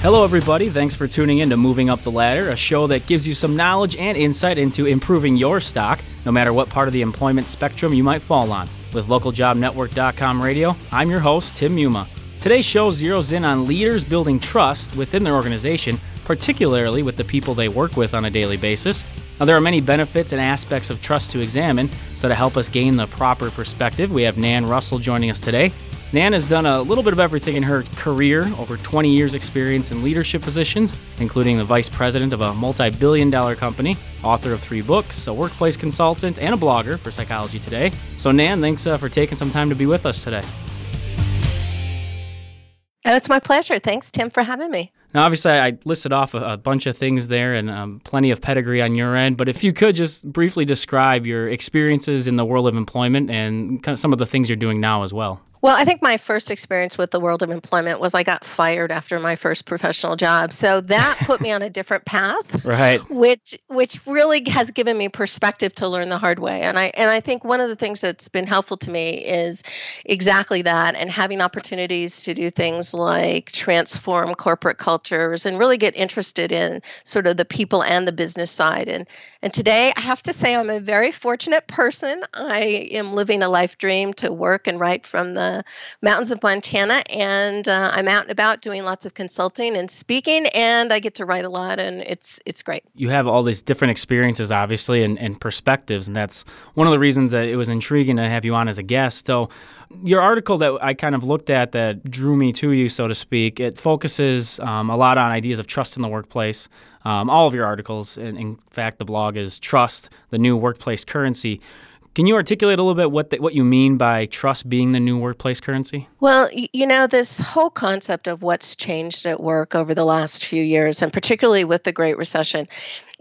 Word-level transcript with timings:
Hello, 0.00 0.22
everybody. 0.22 0.70
Thanks 0.70 0.94
for 0.94 1.08
tuning 1.08 1.40
in 1.40 1.50
to 1.50 1.56
Moving 1.56 1.90
Up 1.90 2.02
the 2.02 2.10
Ladder, 2.12 2.50
a 2.50 2.56
show 2.56 2.86
that 2.86 3.06
gives 3.06 3.26
you 3.26 3.34
some 3.34 3.56
knowledge 3.56 3.96
and 3.96 4.16
insight 4.16 4.56
into 4.56 4.86
improving 4.86 5.36
your 5.36 5.58
stock, 5.58 5.98
no 6.24 6.30
matter 6.30 6.52
what 6.52 6.70
part 6.70 6.86
of 6.86 6.92
the 6.92 7.02
employment 7.02 7.48
spectrum 7.48 7.92
you 7.92 8.04
might 8.04 8.22
fall 8.22 8.52
on. 8.52 8.68
With 8.94 9.08
localjobnetwork.com 9.08 10.40
radio, 10.40 10.76
I'm 10.92 11.10
your 11.10 11.18
host, 11.18 11.56
Tim 11.56 11.74
Muma. 11.74 12.06
Today's 12.40 12.64
show 12.64 12.92
zeroes 12.92 13.32
in 13.32 13.44
on 13.44 13.66
leaders 13.66 14.04
building 14.04 14.38
trust 14.38 14.94
within 14.94 15.24
their 15.24 15.34
organization, 15.34 15.98
particularly 16.24 17.02
with 17.02 17.16
the 17.16 17.24
people 17.24 17.54
they 17.54 17.68
work 17.68 17.96
with 17.96 18.14
on 18.14 18.24
a 18.24 18.30
daily 18.30 18.56
basis. 18.56 19.04
Now, 19.40 19.46
there 19.46 19.56
are 19.56 19.60
many 19.60 19.80
benefits 19.80 20.32
and 20.32 20.40
aspects 20.40 20.90
of 20.90 21.02
trust 21.02 21.32
to 21.32 21.40
examine, 21.40 21.90
so 22.14 22.28
to 22.28 22.36
help 22.36 22.56
us 22.56 22.68
gain 22.68 22.96
the 22.96 23.08
proper 23.08 23.50
perspective, 23.50 24.12
we 24.12 24.22
have 24.22 24.38
Nan 24.38 24.64
Russell 24.64 25.00
joining 25.00 25.28
us 25.28 25.40
today. 25.40 25.72
Nan 26.10 26.32
has 26.32 26.46
done 26.46 26.64
a 26.64 26.80
little 26.80 27.04
bit 27.04 27.12
of 27.12 27.20
everything 27.20 27.56
in 27.56 27.62
her 27.62 27.82
career, 27.96 28.50
over 28.58 28.78
20 28.78 29.10
years' 29.10 29.34
experience 29.34 29.90
in 29.90 30.02
leadership 30.02 30.40
positions, 30.40 30.96
including 31.18 31.58
the 31.58 31.64
vice 31.64 31.90
president 31.90 32.32
of 32.32 32.40
a 32.40 32.54
multi 32.54 32.88
billion 32.88 33.28
dollar 33.28 33.54
company, 33.54 33.94
author 34.24 34.54
of 34.54 34.60
three 34.60 34.80
books, 34.80 35.26
a 35.26 35.34
workplace 35.34 35.76
consultant, 35.76 36.38
and 36.38 36.54
a 36.54 36.56
blogger 36.56 36.98
for 36.98 37.10
Psychology 37.10 37.58
Today. 37.58 37.92
So, 38.16 38.32
Nan, 38.32 38.62
thanks 38.62 38.86
uh, 38.86 38.96
for 38.96 39.10
taking 39.10 39.36
some 39.36 39.50
time 39.50 39.68
to 39.68 39.74
be 39.74 39.84
with 39.84 40.06
us 40.06 40.24
today. 40.24 40.42
Oh, 43.04 43.14
it's 43.14 43.28
my 43.28 43.38
pleasure. 43.38 43.78
Thanks, 43.78 44.10
Tim, 44.10 44.30
for 44.30 44.42
having 44.42 44.70
me. 44.70 44.92
Now, 45.14 45.24
obviously, 45.24 45.52
I 45.52 45.78
listed 45.84 46.12
off 46.12 46.34
a, 46.34 46.38
a 46.38 46.56
bunch 46.56 46.86
of 46.86 46.96
things 46.96 47.28
there 47.28 47.54
and 47.54 47.70
um, 47.70 48.00
plenty 48.04 48.30
of 48.30 48.42
pedigree 48.42 48.82
on 48.82 48.94
your 48.94 49.16
end, 49.16 49.38
but 49.38 49.48
if 49.48 49.64
you 49.64 49.72
could 49.72 49.96
just 49.96 50.30
briefly 50.30 50.66
describe 50.66 51.24
your 51.24 51.48
experiences 51.48 52.26
in 52.26 52.36
the 52.36 52.44
world 52.44 52.68
of 52.68 52.76
employment 52.76 53.30
and 53.30 53.82
kind 53.82 53.94
of 53.94 53.98
some 53.98 54.12
of 54.12 54.18
the 54.18 54.26
things 54.26 54.48
you're 54.48 54.56
doing 54.56 54.80
now 54.80 55.02
as 55.02 55.12
well. 55.12 55.40
Well, 55.60 55.76
I 55.76 55.84
think 55.84 56.02
my 56.02 56.16
first 56.16 56.50
experience 56.50 56.96
with 56.96 57.10
the 57.10 57.18
world 57.18 57.42
of 57.42 57.50
employment 57.50 57.98
was 57.98 58.14
I 58.14 58.22
got 58.22 58.44
fired 58.44 58.92
after 58.92 59.18
my 59.18 59.34
first 59.34 59.64
professional 59.64 60.14
job. 60.14 60.52
So 60.52 60.80
that 60.82 61.18
put 61.22 61.40
me 61.40 61.50
on 61.50 61.62
a 61.62 61.70
different 61.70 62.04
path. 62.04 62.64
Right. 62.64 63.00
Which 63.10 63.58
which 63.68 63.98
really 64.06 64.48
has 64.48 64.70
given 64.70 64.96
me 64.96 65.08
perspective 65.08 65.74
to 65.76 65.88
learn 65.88 66.10
the 66.10 66.18
hard 66.18 66.38
way. 66.38 66.60
And 66.62 66.78
I 66.78 66.92
and 66.94 67.10
I 67.10 67.20
think 67.20 67.44
one 67.44 67.60
of 67.60 67.68
the 67.68 67.76
things 67.76 68.00
that's 68.00 68.28
been 68.28 68.46
helpful 68.46 68.76
to 68.78 68.90
me 68.90 69.24
is 69.24 69.62
exactly 70.04 70.62
that 70.62 70.94
and 70.94 71.10
having 71.10 71.40
opportunities 71.40 72.22
to 72.22 72.34
do 72.34 72.50
things 72.50 72.94
like 72.94 73.50
transform 73.50 74.34
corporate 74.34 74.78
cultures 74.98 75.46
and 75.46 75.58
really 75.58 75.76
get 75.76 75.94
interested 75.96 76.50
in 76.50 76.82
sort 77.04 77.26
of 77.28 77.36
the 77.36 77.44
people 77.44 77.84
and 77.84 78.08
the 78.08 78.12
business 78.12 78.50
side. 78.50 78.88
And 78.88 79.06
and 79.42 79.54
today 79.54 79.92
I 79.96 80.00
have 80.00 80.22
to 80.22 80.32
say 80.32 80.56
I'm 80.56 80.70
a 80.70 80.80
very 80.80 81.12
fortunate 81.12 81.68
person. 81.68 82.22
I 82.34 82.88
am 82.90 83.12
living 83.12 83.42
a 83.42 83.48
life 83.48 83.78
dream 83.78 84.12
to 84.14 84.32
work 84.32 84.66
and 84.66 84.80
write 84.80 85.06
from 85.06 85.34
the 85.34 85.62
mountains 86.02 86.32
of 86.32 86.42
Montana, 86.42 87.02
and 87.10 87.68
uh, 87.68 87.90
I'm 87.94 88.08
out 88.08 88.22
and 88.22 88.32
about 88.32 88.60
doing 88.60 88.82
lots 88.84 89.06
of 89.06 89.14
consulting 89.14 89.76
and 89.76 89.88
speaking, 89.88 90.46
and 90.54 90.92
I 90.92 90.98
get 90.98 91.14
to 91.16 91.24
write 91.24 91.44
a 91.44 91.48
lot, 91.48 91.78
and 91.78 92.02
it's 92.02 92.40
it's 92.44 92.62
great. 92.62 92.82
You 92.96 93.10
have 93.10 93.28
all 93.28 93.44
these 93.44 93.62
different 93.62 93.92
experiences, 93.92 94.50
obviously, 94.50 95.04
and, 95.04 95.16
and 95.18 95.40
perspectives, 95.40 96.08
and 96.08 96.16
that's 96.16 96.44
one 96.74 96.88
of 96.88 96.92
the 96.92 96.98
reasons 96.98 97.30
that 97.30 97.46
it 97.46 97.56
was 97.56 97.68
intriguing 97.68 98.16
to 98.16 98.28
have 98.28 98.44
you 98.44 98.54
on 98.54 98.66
as 98.68 98.78
a 98.78 98.82
guest. 98.82 99.26
So 99.26 99.48
your 100.02 100.20
article 100.20 100.58
that 100.58 100.78
I 100.82 100.94
kind 100.94 101.14
of 101.14 101.24
looked 101.24 101.50
at 101.50 101.72
that 101.72 102.10
drew 102.10 102.36
me 102.36 102.52
to 102.54 102.72
you, 102.72 102.88
so 102.88 103.08
to 103.08 103.14
speak, 103.14 103.60
it 103.60 103.78
focuses 103.78 104.60
um, 104.60 104.90
a 104.90 104.96
lot 104.96 105.18
on 105.18 105.30
ideas 105.30 105.58
of 105.58 105.66
trust 105.66 105.96
in 105.96 106.02
the 106.02 106.08
workplace. 106.08 106.68
Um, 107.04 107.30
all 107.30 107.46
of 107.46 107.54
your 107.54 107.64
articles, 107.64 108.18
and 108.18 108.36
in 108.36 108.56
fact, 108.70 108.98
the 108.98 109.04
blog 109.04 109.36
is 109.36 109.58
Trust, 109.58 110.10
the 110.30 110.38
New 110.38 110.56
Workplace 110.56 111.04
Currency. 111.04 111.60
Can 112.14 112.26
you 112.26 112.34
articulate 112.34 112.78
a 112.80 112.82
little 112.82 112.96
bit 112.96 113.12
what 113.12 113.30
the, 113.30 113.38
what 113.38 113.54
you 113.54 113.62
mean 113.62 113.96
by 113.96 114.26
trust 114.26 114.68
being 114.68 114.90
the 114.92 114.98
new 114.98 115.16
workplace 115.16 115.60
currency? 115.60 116.08
Well, 116.18 116.50
you 116.52 116.86
know, 116.86 117.06
this 117.06 117.38
whole 117.38 117.70
concept 117.70 118.26
of 118.26 118.42
what's 118.42 118.74
changed 118.74 119.24
at 119.24 119.40
work 119.40 119.76
over 119.76 119.94
the 119.94 120.04
last 120.04 120.44
few 120.44 120.62
years, 120.62 121.00
and 121.00 121.12
particularly 121.12 121.64
with 121.64 121.84
the 121.84 121.92
Great 121.92 122.18
Recession, 122.18 122.66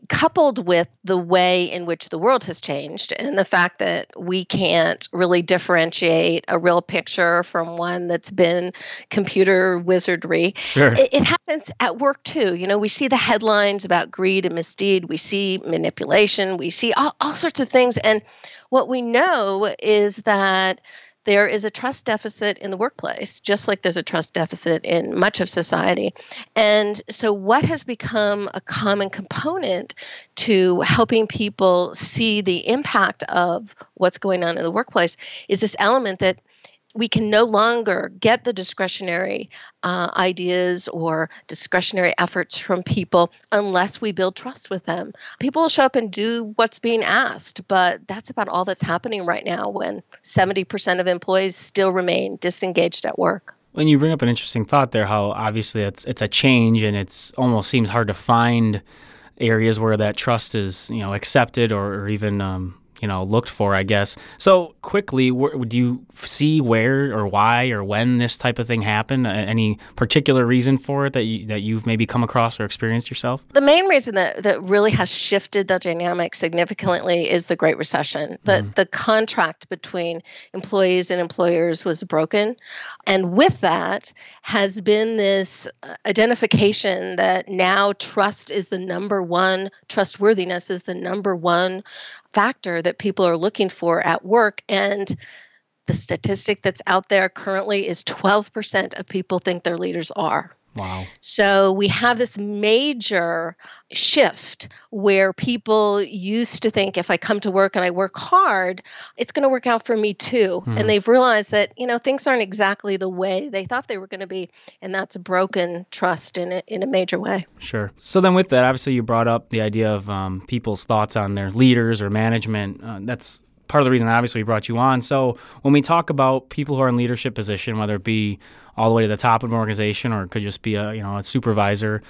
coupled 0.10 0.66
with 0.68 0.88
the 1.04 1.18
way 1.18 1.66
in 1.66 1.86
which 1.86 2.10
the 2.10 2.18
world 2.18 2.44
has 2.46 2.62
changed 2.62 3.14
and 3.20 3.38
the 3.38 3.46
fact 3.46 3.80
that 3.80 4.08
we 4.18 4.46
can't 4.46 5.10
really 5.12 5.42
differentiate 5.42 6.46
a 6.48 6.60
real 6.60 6.82
picture 6.82 7.44
from 7.44 7.78
one 7.78 8.08
that's 8.08 8.32
been 8.32 8.72
computer 9.10 9.80
wizardry. 9.80 10.54
Sure. 10.58 10.94
It, 10.94 11.10
it, 11.12 11.24
happens 11.24 11.72
at 11.80 11.98
work 11.98 12.24
too. 12.24 12.56
You 12.56 12.68
know, 12.68 12.78
we 12.78 12.88
see 12.88 13.08
the 13.08 13.18
headlines 13.18 13.84
about 13.84 14.12
greed 14.12 14.46
and 14.46 14.56
misdeed, 14.56 15.06
we 15.06 15.18
see 15.18 15.60
manipulation, 15.66 16.58
we 16.58 16.70
see 16.70 16.94
all, 16.94 17.16
all 17.20 17.34
sorts 17.34 17.60
of 17.60 17.68
things. 17.68 17.98
And 17.98 18.22
what 18.70 18.88
we 18.88 19.02
know 19.02 19.74
is 19.82 20.18
that 20.18 20.80
there 21.28 21.46
is 21.46 21.66
a 21.66 21.70
trust 21.70 22.06
deficit 22.06 22.58
in 22.60 22.72
the 22.72 22.78
workplace, 22.78 23.42
just 23.42 23.68
like 23.68 23.82
there's 23.82 23.98
a 23.98 24.02
trust 24.02 24.34
deficit 24.34 24.84
in 24.86 25.14
much 25.14 25.42
of 25.42 25.50
society. 25.50 26.14
And 26.56 27.02
so, 27.10 27.34
what 27.34 27.66
has 27.66 27.84
become 27.84 28.50
a 28.54 28.62
common 28.62 29.10
component 29.10 29.94
to 30.38 30.80
helping 30.82 31.28
people 31.28 31.94
see 31.94 32.40
the 32.40 32.66
impact 32.66 33.24
of 33.24 33.76
what's 33.96 34.18
going 34.18 34.42
on 34.44 34.58
in 34.58 34.64
the 34.64 34.72
workplace 34.72 35.18
is 35.50 35.60
this 35.60 35.76
element 35.80 36.20
that 36.20 36.40
we 36.98 37.08
can 37.08 37.30
no 37.30 37.44
longer 37.44 38.12
get 38.20 38.44
the 38.44 38.52
discretionary 38.52 39.50
uh, 39.84 40.10
ideas 40.16 40.88
or 40.90 41.30
discretionary 41.48 42.14
efforts 42.18 42.58
from 42.58 42.84
people 42.84 43.32
unless 43.52 44.02
we 44.02 44.12
build 44.12 44.36
trust 44.36 44.70
with 44.70 44.86
them. 44.86 45.14
People 45.40 45.62
will 45.62 45.70
show 45.70 45.84
up 45.84 45.96
and 45.96 46.12
do 46.12 46.54
what's 46.56 46.80
being 46.80 47.04
asked, 47.04 47.68
but 47.68 48.06
that's 48.08 48.30
about 48.30 48.48
all 48.50 48.66
that's 48.66 48.82
happening 48.82 49.26
right 49.26 49.46
now 49.46 49.70
when 49.70 50.02
70% 50.24 51.00
of 51.00 51.08
employees 51.08 51.56
still 51.56 51.92
remain 51.92 52.38
disengaged 52.42 53.06
at 53.06 53.20
work. 53.20 53.56
When 53.74 53.88
you 53.88 54.00
bring 54.00 54.12
up 54.12 54.24
an 54.24 54.30
interesting 54.30 54.66
thought 54.66 54.92
there, 54.92 55.06
how 55.06 55.32
obviously 55.32 55.84
it's 55.84 56.04
it's 56.06 56.22
a 56.22 56.28
change 56.28 56.82
and 56.82 56.98
it's 56.98 57.32
almost 57.34 57.70
seems 57.70 57.92
hard 57.92 58.08
to 58.08 58.16
find 58.16 58.82
areas 59.38 59.80
where 59.80 59.96
that 59.98 60.18
trust 60.18 60.56
is 60.56 60.90
you 60.90 60.98
know 60.98 61.14
accepted 61.14 61.72
or, 61.72 61.94
or 61.94 62.10
even 62.10 62.42
um, 62.42 62.76
you 63.02 63.08
know 63.08 63.24
looked 63.24 63.50
for 63.50 63.76
i 63.76 63.84
guess. 63.84 64.16
So 64.38 64.76
quickly 64.82 65.32
would 65.32 65.74
you 65.74 66.06
see 66.14 66.62
where 66.62 67.18
or 67.18 67.28
why 67.28 67.70
or 67.70 67.84
when 67.84 68.18
this 68.18 68.38
type 68.38 68.60
of 68.60 68.68
thing 68.68 68.82
happened? 68.82 69.28
Any 69.28 69.80
particular 69.96 70.46
reason 70.46 70.78
for 70.78 71.06
it 71.06 71.14
that 71.14 71.24
you 71.24 71.46
that 71.48 71.62
you've 71.62 71.86
maybe 71.86 72.06
come 72.06 72.24
across 72.24 72.60
or 72.60 72.66
experienced 72.66 73.10
yourself? 73.10 73.46
The 73.54 73.62
main 73.62 73.86
reason 73.88 74.16
that 74.16 74.44
that 74.44 74.62
really 74.62 74.92
has 74.92 75.14
shifted 75.14 75.68
the 75.68 75.80
dynamic 75.80 76.36
significantly 76.36 77.30
is 77.30 77.48
the 77.48 77.56
great 77.56 77.78
recession. 77.78 78.38
The 78.44 78.64
mm. 78.64 78.76
the 78.76 78.86
contract 78.86 79.70
between 79.70 80.22
employees 80.54 81.12
and 81.12 81.22
employers 81.22 81.86
was 81.86 82.04
broken. 82.04 82.56
And 83.06 83.34
with 83.34 83.62
that 83.62 84.12
has 84.42 84.82
been 84.82 85.18
this 85.18 85.68
uh, 85.84 85.96
identification 86.06 87.16
that 87.16 87.48
now 87.48 87.94
trust 88.00 88.52
is 88.52 88.68
the 88.68 88.80
number 88.80 89.22
one 89.22 89.70
trustworthiness 89.88 90.70
is 90.70 90.84
the 90.84 90.94
number 90.94 91.36
one 91.36 91.84
factor 92.38 92.84
that 92.84 93.00
people 93.00 93.26
are 93.26 93.36
looking 93.36 93.70
for 93.70 94.06
at 94.06 94.24
work. 94.24 94.62
And 94.70 95.18
the 95.88 95.94
statistic 95.94 96.62
that's 96.62 96.84
out 96.86 97.10
there 97.10 97.30
currently 97.30 97.88
is 97.88 98.04
12% 98.04 99.00
of 99.00 99.08
people 99.08 99.40
think 99.40 99.64
their 99.64 99.78
leaders 99.78 100.12
are. 100.12 100.57
Wow. 100.78 101.06
So 101.20 101.72
we 101.72 101.88
have 101.88 102.18
this 102.18 102.38
major 102.38 103.56
shift 103.92 104.68
where 104.92 105.34
people 105.34 106.02
used 106.02 106.62
to 106.64 106.70
think 106.70 106.98
if 106.98 107.10
I 107.10 107.18
come 107.18 107.40
to 107.40 107.52
work 107.52 107.76
and 107.76 107.84
I 107.84 107.92
work 107.92 108.18
hard, 108.18 108.82
it's 109.18 109.32
going 109.32 109.44
to 109.44 109.50
work 109.50 109.66
out 109.66 109.86
for 109.86 109.98
me 109.98 110.14
too. 110.14 110.64
And 110.68 110.90
they've 110.90 111.08
realized 111.08 111.52
that, 111.52 111.72
you 111.78 111.88
know, 111.88 111.98
things 111.98 112.28
aren't 112.28 112.42
exactly 112.42 112.98
the 112.98 113.10
way 113.10 113.50
they 113.50 113.66
thought 113.66 113.88
they 113.88 113.98
were 113.98 114.08
going 114.08 114.20
to 114.20 114.28
be. 114.28 114.50
And 114.82 114.94
that's 114.94 115.16
broken 115.18 115.86
trust 115.92 116.38
in 116.38 116.52
a, 116.52 116.64
in 116.68 116.84
a 116.84 116.88
major 116.88 117.20
way. 117.20 117.46
Sure. 117.60 117.92
So 117.98 118.22
then 118.22 118.34
with 118.34 118.50
that, 118.50 118.64
obviously 118.64 118.94
you 118.94 119.04
brought 119.04 119.28
up 119.28 119.50
the 119.50 119.62
idea 119.62 119.94
of 119.94 120.10
um, 120.10 120.42
people's 120.48 120.84
thoughts 120.84 121.16
on 121.16 121.36
their 121.36 121.52
leaders 121.52 122.02
or 122.02 122.10
management. 122.10 122.84
Uh, 122.84 123.00
that's 123.02 123.42
part 123.68 123.82
of 123.82 123.86
the 123.86 123.92
reason 123.92 124.08
obviously 124.08 124.40
we 124.40 124.44
brought 124.44 124.68
you 124.68 124.78
on. 124.78 125.02
So 125.02 125.38
when 125.62 125.74
we 125.74 125.82
talk 125.82 126.10
about 126.10 126.50
people 126.50 126.76
who 126.76 126.82
are 126.82 126.90
in 126.90 126.98
leadership 126.98 127.36
position, 127.36 127.78
whether 127.78 127.96
it 127.96 128.04
be 128.04 128.40
all 128.78 128.90
the 128.90 128.96
way 128.96 129.02
to 129.02 129.08
the 129.08 129.18
top 129.18 129.44
of 129.44 129.52
an 129.52 129.56
organization 129.56 130.14
or 130.14 130.24
it 130.24 130.32
could 130.32 130.42
just 130.42 130.62
be 130.62 130.76
a 130.76 130.94
you 130.94 131.02
know 131.02 131.18
a 131.18 131.24
supervisor, 131.24 132.02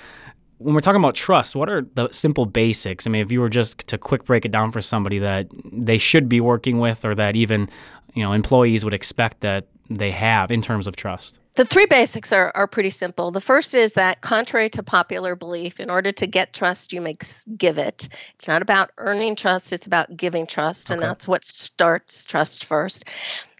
when 0.59 0.73
we're 0.73 0.81
talking 0.81 1.01
about 1.01 1.15
trust, 1.15 1.55
what 1.55 1.69
are 1.69 1.81
the 1.93 2.09
simple 2.11 2.45
basics? 2.45 3.05
I 3.05 3.09
mean, 3.09 3.21
if 3.21 3.31
you 3.31 3.41
were 3.41 3.49
just 3.49 3.87
to 3.87 3.97
quick 3.97 4.25
break 4.25 4.45
it 4.45 4.51
down 4.51 4.71
for 4.71 4.81
somebody 4.81 5.19
that 5.19 5.47
they 5.71 5.97
should 5.97 6.27
be 6.27 6.41
working 6.41 6.79
with 6.79 7.05
or 7.05 7.15
that 7.15 7.35
even 7.35 7.69
you 8.13 8.23
know 8.23 8.33
employees 8.33 8.83
would 8.83 8.93
expect 8.93 9.41
that 9.41 9.67
they 9.89 10.11
have 10.11 10.51
in 10.51 10.61
terms 10.61 10.87
of 10.87 10.95
trust. 10.95 11.39
The 11.55 11.65
three 11.65 11.87
basics 11.87 12.31
are, 12.31 12.51
are 12.53 12.67
pretty 12.67 12.91
simple. 12.91 13.31
The 13.31 13.41
first 13.41 13.73
is 13.73 13.93
that, 13.93 14.21
contrary 14.21 14.69
to 14.69 14.83
popular 14.83 15.35
belief, 15.35 15.79
in 15.79 15.89
order 15.89 16.11
to 16.11 16.27
get 16.27 16.53
trust, 16.53 16.93
you 16.93 17.01
make 17.01 17.23
give 17.57 17.79
it. 17.79 18.07
It's 18.35 18.47
not 18.47 18.61
about 18.61 18.91
earning 18.99 19.35
trust, 19.35 19.73
it's 19.73 19.87
about 19.87 20.15
giving 20.15 20.45
trust, 20.45 20.91
okay. 20.91 20.93
and 20.93 21.01
that's 21.01 21.27
what 21.27 21.43
starts 21.43 22.25
trust 22.25 22.65
first. 22.65 23.05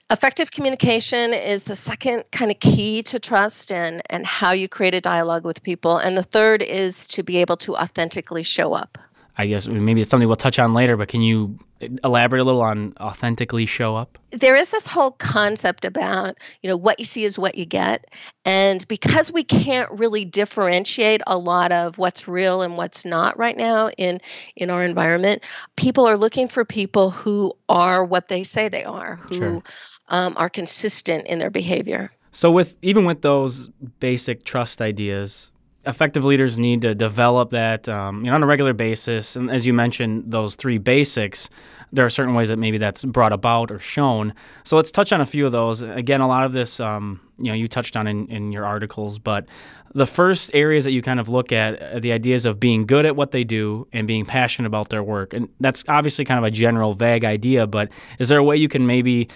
Effective 0.10 0.52
communication 0.52 1.34
is 1.34 1.64
the 1.64 1.76
second 1.76 2.24
kind 2.32 2.50
of 2.50 2.60
key 2.62 3.04
to 3.04 3.20
trust 3.20 3.74
and, 3.74 4.02
and 4.10 4.26
how 4.26 4.52
you 4.52 4.70
create 4.70 4.94
a 4.94 5.02
dialogue 5.02 5.44
with 5.44 5.62
people. 5.64 5.98
And 5.98 6.18
the 6.18 6.24
third 6.24 6.62
is 6.62 7.08
to 7.08 7.24
be 7.24 7.38
able 7.38 7.58
to 7.58 7.76
authentically 7.76 8.44
show 8.44 8.74
up. 8.74 8.98
I 9.38 9.48
guess 9.48 9.68
maybe 9.68 10.02
it's 10.02 10.10
something 10.10 10.28
we'll 10.28 10.36
touch 10.36 10.58
on 10.60 10.74
later, 10.74 10.98
but 10.98 11.10
can 11.10 11.22
you 11.22 11.60
elaborate 12.04 12.42
a 12.42 12.44
little 12.44 12.62
on 12.62 12.94
authentically 13.00 13.66
show 13.68 13.96
up? 13.96 14.18
There 14.32 14.56
is 14.56 14.72
this 14.72 14.88
whole 14.88 15.12
concept 15.12 15.86
about, 15.86 16.38
you 16.64 16.70
know, 16.70 16.78
what 16.78 16.98
you 16.98 17.06
see 17.06 17.24
is 17.24 17.38
what 17.38 17.56
you 17.56 17.66
get. 17.66 18.06
And 18.46 18.88
because 18.88 19.32
we 19.32 19.44
can't 19.44 19.92
really 19.92 20.26
differentiate 20.26 21.22
a 21.28 21.38
lot 21.38 21.72
of 21.72 22.00
what's 22.00 22.28
real 22.28 22.64
and 22.64 22.78
what's 22.78 23.06
not 23.06 23.38
right 23.38 23.58
now 23.58 23.90
in 23.98 24.20
in 24.56 24.72
our 24.72 24.84
environment, 24.84 25.44
people 25.76 26.08
are 26.08 26.18
looking 26.18 26.48
for 26.48 26.66
people 26.66 27.12
who 27.12 27.54
are 27.70 28.04
what 28.04 28.30
they 28.30 28.44
say 28.44 28.70
they 28.70 28.86
are, 28.86 29.18
who 29.30 29.36
sure. 29.36 29.64
Um, 30.10 30.34
are 30.38 30.50
consistent 30.50 31.28
in 31.28 31.40
their 31.40 31.50
behavior. 31.50 32.12
So 32.32 32.52
with 32.52 32.76
even 32.82 33.06
with 33.06 33.22
those 33.22 33.70
basic 34.00 34.44
trust 34.44 34.82
ideas, 34.82 35.52
effective 35.86 36.24
leaders 36.24 36.58
need 36.58 36.82
to 36.82 36.94
develop 36.94 37.50
that 37.52 37.88
um, 37.90 38.24
you 38.24 38.30
know 38.30 38.36
on 38.36 38.44
a 38.44 38.46
regular 38.46 38.74
basis. 38.74 39.36
And 39.36 39.50
as 39.50 39.66
you 39.66 39.74
mentioned, 39.74 40.26
those 40.32 40.56
three 40.56 40.78
basics, 40.78 41.50
there 41.92 42.06
are 42.06 42.10
certain 42.10 42.36
ways 42.36 42.50
that 42.50 42.58
maybe 42.58 42.78
that's 42.78 43.04
brought 43.04 43.34
about 43.34 43.72
or 43.72 43.80
shown. 43.80 44.34
So 44.66 44.76
let's 44.76 44.92
touch 44.92 45.12
on 45.12 45.22
a 45.22 45.26
few 45.26 45.46
of 45.46 45.52
those. 45.52 45.82
Again, 45.82 46.22
a 46.22 46.28
lot 46.28 46.44
of 46.46 46.52
this, 46.52 46.80
um, 46.80 47.22
you 47.38 47.46
know, 47.46 47.54
you 47.54 47.68
touched 47.68 47.96
on 47.96 48.08
in, 48.08 48.28
in 48.28 48.52
your 48.52 48.66
articles, 48.66 49.18
but 49.18 49.46
the 49.96 50.06
first 50.06 50.52
areas 50.54 50.84
that 50.84 50.92
you 50.92 51.02
kind 51.02 51.20
of 51.20 51.30
look 51.30 51.52
at 51.52 51.82
are 51.82 52.00
the 52.00 52.12
ideas 52.12 52.46
of 52.46 52.60
being 52.60 52.86
good 52.86 53.06
at 53.06 53.16
what 53.16 53.32
they 53.32 53.44
do 53.44 53.88
and 53.94 54.06
being 54.06 54.26
passionate 54.26 54.68
about 54.68 54.90
their 54.90 55.02
work. 55.02 55.34
And 55.34 55.50
that's 55.60 55.84
obviously 55.88 56.26
kind 56.26 56.38
of 56.38 56.44
a 56.44 56.52
general, 56.52 56.94
vague 56.94 57.24
idea, 57.24 57.66
but 57.66 57.90
is 58.20 58.28
there 58.28 58.38
a 58.38 58.44
way 58.44 58.58
you 58.58 58.68
can 58.68 58.86
maybe 58.86 59.30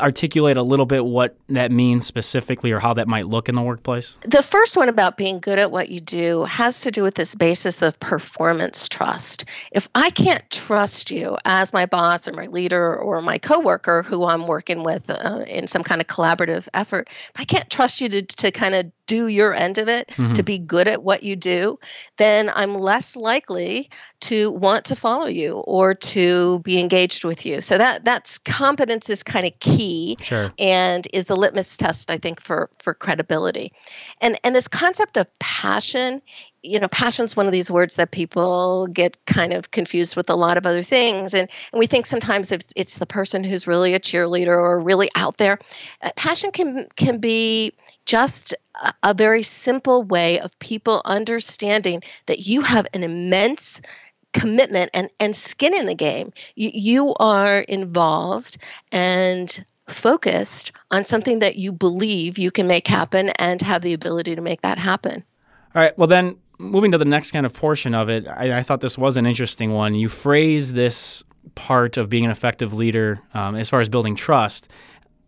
articulate 0.00 0.56
a 0.56 0.62
little 0.62 0.86
bit 0.86 1.04
what 1.04 1.36
that 1.48 1.70
means 1.70 2.06
specifically 2.06 2.72
or 2.72 2.80
how 2.80 2.94
that 2.94 3.06
might 3.06 3.28
look 3.28 3.48
in 3.48 3.54
the 3.54 3.62
workplace? 3.62 4.18
The 4.22 4.42
first 4.42 4.76
one 4.76 4.88
about 4.88 5.16
being 5.16 5.38
good 5.38 5.58
at 5.58 5.70
what 5.70 5.88
you 5.88 6.00
do 6.00 6.44
has 6.44 6.80
to 6.80 6.90
do 6.90 7.02
with 7.02 7.14
this 7.14 7.34
basis 7.34 7.82
of 7.82 7.98
performance 8.00 8.88
trust. 8.88 9.44
If 9.72 9.88
I 9.94 10.10
can't 10.10 10.48
trust 10.50 11.10
you 11.10 11.36
as 11.44 11.72
my 11.72 11.86
boss 11.86 12.26
or 12.26 12.32
my 12.32 12.46
leader 12.46 12.96
or 12.96 13.22
my 13.22 13.38
coworker 13.38 14.02
who 14.02 14.26
I'm 14.26 14.46
working 14.46 14.82
with 14.82 15.08
uh, 15.08 15.44
in 15.46 15.66
some 15.66 15.84
kind 15.84 16.00
of 16.00 16.06
collaborative 16.08 16.68
effort, 16.74 17.08
I 17.36 17.44
can't 17.44 17.70
trust 17.70 18.00
you 18.00 18.08
to, 18.08 18.22
to 18.22 18.50
kind 18.50 18.74
of 18.74 18.90
do 19.06 19.28
your 19.28 19.54
end 19.54 19.78
of 19.78 19.88
it, 19.88 20.08
mm-hmm. 20.08 20.32
to 20.32 20.42
be 20.42 20.58
good 20.58 20.88
at 20.88 21.02
what 21.02 21.22
you 21.22 21.36
do, 21.36 21.78
then 22.16 22.50
I'm 22.54 22.74
less 22.74 23.16
likely 23.16 23.90
to 24.22 24.50
want 24.52 24.84
to 24.86 24.96
follow 24.96 25.26
you 25.26 25.58
or 25.66 25.94
to 25.94 26.60
be 26.60 26.80
engaged 26.80 27.24
with 27.24 27.44
you. 27.44 27.60
So 27.60 27.78
that 27.78 28.04
that's 28.04 28.38
competence 28.38 29.10
is 29.10 29.22
kind 29.22 29.46
of 29.46 29.58
key 29.60 30.16
sure. 30.22 30.52
and 30.58 31.06
is 31.12 31.26
the 31.26 31.36
litmus 31.36 31.76
test 31.76 32.10
I 32.10 32.18
think 32.18 32.40
for 32.40 32.70
for 32.82 32.94
credibility. 32.94 33.72
And 34.20 34.38
and 34.44 34.54
this 34.54 34.68
concept 34.68 35.16
of 35.16 35.26
passion 35.38 36.22
you 36.64 36.80
know, 36.80 36.88
passion's 36.88 37.36
one 37.36 37.44
of 37.44 37.52
these 37.52 37.70
words 37.70 37.96
that 37.96 38.10
people 38.10 38.86
get 38.86 39.18
kind 39.26 39.52
of 39.52 39.70
confused 39.70 40.16
with 40.16 40.30
a 40.30 40.34
lot 40.34 40.56
of 40.56 40.64
other 40.64 40.82
things. 40.82 41.34
And, 41.34 41.46
and 41.72 41.78
we 41.78 41.86
think 41.86 42.06
sometimes 42.06 42.50
it's, 42.50 42.72
it's 42.74 42.96
the 42.96 43.06
person 43.06 43.44
who's 43.44 43.66
really 43.66 43.92
a 43.92 44.00
cheerleader 44.00 44.56
or 44.56 44.80
really 44.80 45.10
out 45.14 45.36
there. 45.36 45.58
Uh, 46.00 46.10
passion 46.16 46.50
can, 46.52 46.88
can 46.96 47.18
be 47.18 47.70
just 48.06 48.54
a, 48.82 48.94
a 49.02 49.14
very 49.14 49.42
simple 49.42 50.04
way 50.04 50.40
of 50.40 50.58
people 50.58 51.02
understanding 51.04 52.02
that 52.26 52.46
you 52.46 52.62
have 52.62 52.86
an 52.94 53.02
immense 53.02 53.82
commitment 54.32 54.90
and, 54.94 55.10
and 55.20 55.36
skin 55.36 55.74
in 55.74 55.84
the 55.84 55.94
game. 55.94 56.32
You, 56.54 56.70
you 56.72 57.14
are 57.16 57.60
involved 57.60 58.56
and 58.90 59.64
focused 59.88 60.72
on 60.90 61.04
something 61.04 61.40
that 61.40 61.56
you 61.56 61.72
believe 61.72 62.38
you 62.38 62.50
can 62.50 62.66
make 62.66 62.88
happen 62.88 63.28
and 63.38 63.60
have 63.60 63.82
the 63.82 63.92
ability 63.92 64.34
to 64.34 64.40
make 64.40 64.62
that 64.62 64.78
happen. 64.78 65.22
All 65.74 65.82
right. 65.82 65.96
Well, 65.98 66.06
then 66.06 66.38
moving 66.58 66.92
to 66.92 66.98
the 66.98 67.04
next 67.04 67.32
kind 67.32 67.46
of 67.46 67.52
portion 67.52 67.94
of 67.94 68.08
it, 68.08 68.26
I, 68.26 68.58
I, 68.58 68.62
thought 68.62 68.80
this 68.80 68.96
was 68.96 69.16
an 69.16 69.26
interesting 69.26 69.72
one. 69.72 69.94
You 69.94 70.08
phrase 70.08 70.72
this 70.72 71.24
part 71.54 71.96
of 71.96 72.08
being 72.08 72.24
an 72.24 72.30
effective 72.30 72.72
leader 72.72 73.20
um, 73.34 73.54
as 73.56 73.68
far 73.68 73.80
as 73.80 73.88
building 73.88 74.16
trust 74.16 74.68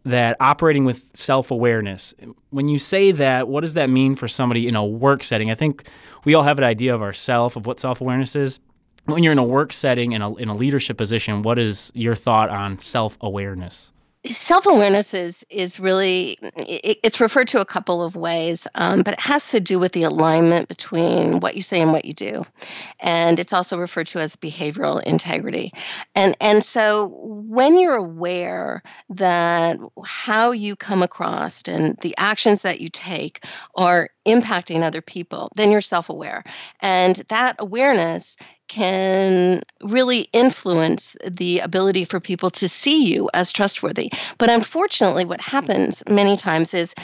that 0.05 0.37
operating 0.39 0.85
with 0.85 1.11
self 1.15 1.51
awareness. 1.51 2.15
When 2.51 2.69
you 2.69 2.79
say 2.79 3.13
that, 3.13 3.49
what 3.49 3.63
does 3.63 3.75
that 3.75 3.91
mean 3.91 4.15
for 4.15 4.29
somebody 4.29 4.69
in 4.69 4.77
a 4.77 4.87
work 4.87 5.25
setting? 5.25 5.51
I 5.51 5.55
think 5.55 5.89
we 6.25 6.35
all 6.35 6.45
have 6.45 6.59
an 6.59 6.65
idea 6.65 6.95
of 6.95 7.03
ourself, 7.03 7.57
of 7.57 7.67
what 7.67 7.81
self 7.81 8.01
awareness 8.01 8.37
is. 8.37 8.61
When 9.07 9.23
you're 9.23 9.33
in 9.33 9.39
a 9.39 9.45
work 9.45 9.73
setting, 9.73 10.13
in 10.13 10.23
a, 10.23 10.35
in 10.35 10.49
a 10.49 10.55
leadership 10.55 10.97
position, 10.97 11.43
what 11.43 11.59
is 11.59 11.93
your 11.95 12.15
thought 12.15 12.51
on 12.51 12.79
self 12.79 13.19
awareness? 13.21 13.93
Self-awareness 14.33 15.15
is 15.15 15.45
is 15.51 15.79
really 15.81 16.39
it, 16.57 16.99
it's 17.03 17.21
referred 17.21 17.49
to 17.49 17.61
a 17.61 17.65
couple 17.65 18.03
of 18.03 18.17
ways 18.17 18.67
um, 18.75 19.03
but 19.03 19.15
it 19.15 19.21
has 19.21 19.51
to 19.51 19.61
do 19.61 19.79
with 19.79 19.93
the 19.93 20.03
alignment 20.03 20.69
between 20.69 21.41
what 21.41 21.57
you 21.57 21.63
say 21.63 21.81
and 21.81 21.93
what 21.93 22.05
you 22.05 22.13
do. 22.13 22.45
And 23.01 23.39
it's 23.39 23.53
also 23.53 23.79
referred 23.79 24.07
to 24.09 24.21
as 24.21 24.37
behavioral 24.37 25.03
integrity. 25.05 25.73
And 26.15 26.37
and 26.41 26.65
so 26.65 27.13
when 27.23 27.79
you're 27.79 27.97
aware 27.97 28.83
that 29.11 29.79
how 30.05 30.51
you 30.51 30.77
come 30.77 31.03
across 31.03 31.63
and 31.63 31.97
the 32.01 32.15
actions 32.19 32.63
that 32.63 32.81
you 32.81 32.89
take 32.89 33.45
are 33.77 34.11
impacting 34.27 34.83
other 34.83 35.01
people 35.01 35.51
then 35.57 35.71
you're 35.71 35.81
self-aware 35.81 36.43
and 36.81 37.17
that 37.29 37.57
awareness 37.59 38.37
can 38.69 39.63
really 39.83 40.23
influence 40.33 41.17
the 41.25 41.61
ability 41.61 42.05
for 42.05 42.19
people 42.19 42.51
to 42.51 42.69
see 42.69 43.07
you 43.07 43.31
as 43.33 43.53
trustworthy. 43.53 44.13
But 44.39 44.51
unfortunately, 44.51 45.25
what 45.25 45.41
happens 45.41 46.03
many 46.09 46.37
times 46.37 46.75
is 46.75 46.95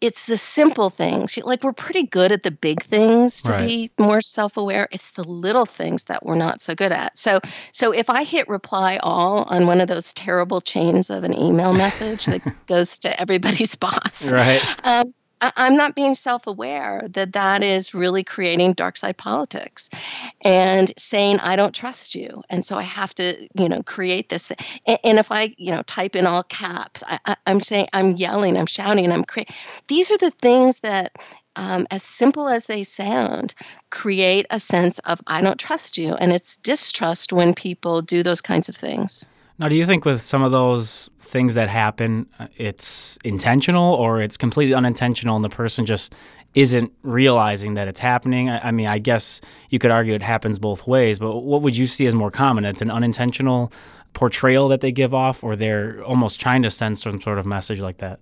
it's 0.00 0.26
the 0.26 0.36
simple 0.36 0.90
things. 0.90 1.36
Like 1.36 1.62
we're 1.62 1.72
pretty 1.72 2.04
good 2.04 2.32
at 2.32 2.42
the 2.42 2.50
big 2.50 2.82
things 2.82 3.42
to 3.42 3.52
right. 3.52 3.60
be 3.60 3.90
more 3.98 4.20
self-aware. 4.20 4.88
It's 4.90 5.12
the 5.12 5.24
little 5.24 5.66
things 5.66 6.04
that 6.04 6.24
we're 6.24 6.34
not 6.34 6.60
so 6.60 6.74
good 6.74 6.92
at. 6.92 7.16
So 7.16 7.40
so 7.72 7.92
if 7.92 8.10
I 8.10 8.24
hit 8.24 8.48
reply 8.48 8.98
all 9.02 9.44
on 9.44 9.66
one 9.66 9.80
of 9.80 9.88
those 9.88 10.12
terrible 10.14 10.60
chains 10.60 11.10
of 11.10 11.24
an 11.24 11.38
email 11.38 11.72
message 11.72 12.24
that 12.26 12.42
goes 12.66 12.98
to 12.98 13.20
everybody's 13.20 13.74
boss. 13.80 14.30
Right. 14.30 14.62
Um, 14.84 15.14
I'm 15.40 15.76
not 15.76 15.94
being 15.94 16.14
self 16.14 16.46
aware 16.46 17.02
that 17.08 17.32
that 17.32 17.62
is 17.62 17.94
really 17.94 18.22
creating 18.22 18.74
dark 18.74 18.96
side 18.96 19.16
politics 19.16 19.88
and 20.42 20.92
saying, 20.98 21.38
I 21.40 21.56
don't 21.56 21.74
trust 21.74 22.14
you. 22.14 22.42
And 22.50 22.64
so 22.64 22.76
I 22.76 22.82
have 22.82 23.14
to, 23.16 23.48
you 23.54 23.68
know, 23.68 23.82
create 23.82 24.28
this. 24.28 24.50
And, 24.86 24.98
and 25.02 25.18
if 25.18 25.32
I, 25.32 25.54
you 25.56 25.70
know, 25.70 25.82
type 25.82 26.14
in 26.14 26.26
all 26.26 26.42
caps, 26.44 27.02
I, 27.06 27.36
am 27.46 27.60
saying, 27.60 27.88
I'm 27.92 28.16
yelling, 28.16 28.56
I'm 28.56 28.66
shouting, 28.66 29.10
I'm 29.10 29.24
creating. 29.24 29.54
These 29.88 30.10
are 30.10 30.18
the 30.18 30.30
things 30.30 30.80
that, 30.80 31.12
um, 31.56 31.86
as 31.90 32.02
simple 32.02 32.48
as 32.48 32.66
they 32.66 32.82
sound, 32.84 33.54
create 33.90 34.46
a 34.50 34.60
sense 34.60 34.98
of, 35.00 35.20
I 35.26 35.40
don't 35.40 35.58
trust 35.58 35.96
you. 35.96 36.14
And 36.14 36.32
it's 36.32 36.58
distrust 36.58 37.32
when 37.32 37.54
people 37.54 38.02
do 38.02 38.22
those 38.22 38.40
kinds 38.40 38.68
of 38.68 38.76
things. 38.76 39.24
Now, 39.60 39.68
do 39.68 39.76
you 39.76 39.84
think 39.84 40.06
with 40.06 40.24
some 40.24 40.42
of 40.42 40.52
those 40.52 41.10
things 41.20 41.52
that 41.52 41.68
happen, 41.68 42.26
uh, 42.38 42.46
it's 42.56 43.18
intentional 43.24 43.92
or 43.92 44.22
it's 44.22 44.38
completely 44.38 44.72
unintentional 44.72 45.36
and 45.36 45.44
the 45.44 45.50
person 45.50 45.84
just 45.84 46.14
isn't 46.54 46.90
realizing 47.02 47.74
that 47.74 47.86
it's 47.86 48.00
happening? 48.00 48.48
I, 48.48 48.68
I 48.68 48.70
mean, 48.70 48.86
I 48.86 48.98
guess 48.98 49.42
you 49.68 49.78
could 49.78 49.90
argue 49.90 50.14
it 50.14 50.22
happens 50.22 50.58
both 50.58 50.86
ways, 50.86 51.18
but 51.18 51.40
what 51.40 51.60
would 51.60 51.76
you 51.76 51.86
see 51.86 52.06
as 52.06 52.14
more 52.14 52.30
common? 52.30 52.64
It's 52.64 52.80
an 52.80 52.90
unintentional 52.90 53.70
portrayal 54.14 54.66
that 54.68 54.80
they 54.80 54.92
give 54.92 55.12
off, 55.12 55.44
or 55.44 55.56
they're 55.56 56.02
almost 56.04 56.40
trying 56.40 56.62
to 56.62 56.70
send 56.70 56.98
some 56.98 57.20
sort 57.20 57.38
of 57.38 57.44
message 57.44 57.80
like 57.80 57.98
that? 57.98 58.18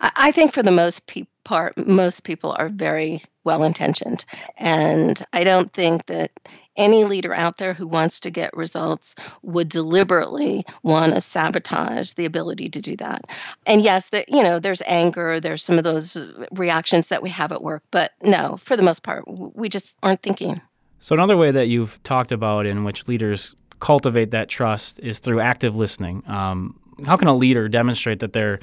I 0.00 0.32
think 0.32 0.52
for 0.52 0.62
the 0.62 0.72
most 0.72 1.06
pe- 1.06 1.26
part, 1.44 1.78
most 1.86 2.24
people 2.24 2.56
are 2.58 2.68
very 2.68 3.22
well 3.44 3.64
intentioned. 3.64 4.24
And 4.58 5.24
I 5.32 5.44
don't 5.44 5.72
think 5.72 6.06
that 6.06 6.30
any 6.76 7.04
leader 7.04 7.34
out 7.34 7.58
there 7.58 7.74
who 7.74 7.86
wants 7.86 8.20
to 8.20 8.30
get 8.30 8.56
results 8.56 9.14
would 9.42 9.68
deliberately 9.68 10.64
want 10.82 11.14
to 11.14 11.20
sabotage 11.20 12.14
the 12.14 12.24
ability 12.24 12.68
to 12.70 12.80
do 12.80 12.96
that. 12.96 13.24
And 13.66 13.82
yes, 13.82 14.10
that 14.10 14.28
you 14.28 14.42
know, 14.42 14.58
there's 14.58 14.82
anger, 14.86 15.40
there's 15.40 15.62
some 15.62 15.78
of 15.78 15.84
those 15.84 16.16
reactions 16.52 17.08
that 17.08 17.22
we 17.22 17.30
have 17.30 17.52
at 17.52 17.62
work, 17.62 17.82
but 17.90 18.12
no, 18.22 18.58
for 18.62 18.76
the 18.76 18.82
most 18.82 19.02
part, 19.02 19.24
we 19.26 19.68
just 19.68 19.96
aren't 20.02 20.22
thinking. 20.22 20.60
So 21.00 21.14
another 21.14 21.36
way 21.36 21.50
that 21.50 21.68
you've 21.68 22.02
talked 22.02 22.32
about 22.32 22.66
in 22.66 22.84
which 22.84 23.08
leaders 23.08 23.56
cultivate 23.80 24.30
that 24.30 24.48
trust 24.48 25.00
is 25.00 25.18
through 25.18 25.40
active 25.40 25.74
listening. 25.74 26.22
Um, 26.26 26.78
how 27.06 27.16
can 27.16 27.28
a 27.28 27.36
leader 27.36 27.68
demonstrate 27.68 28.20
that 28.20 28.34
they're 28.34 28.60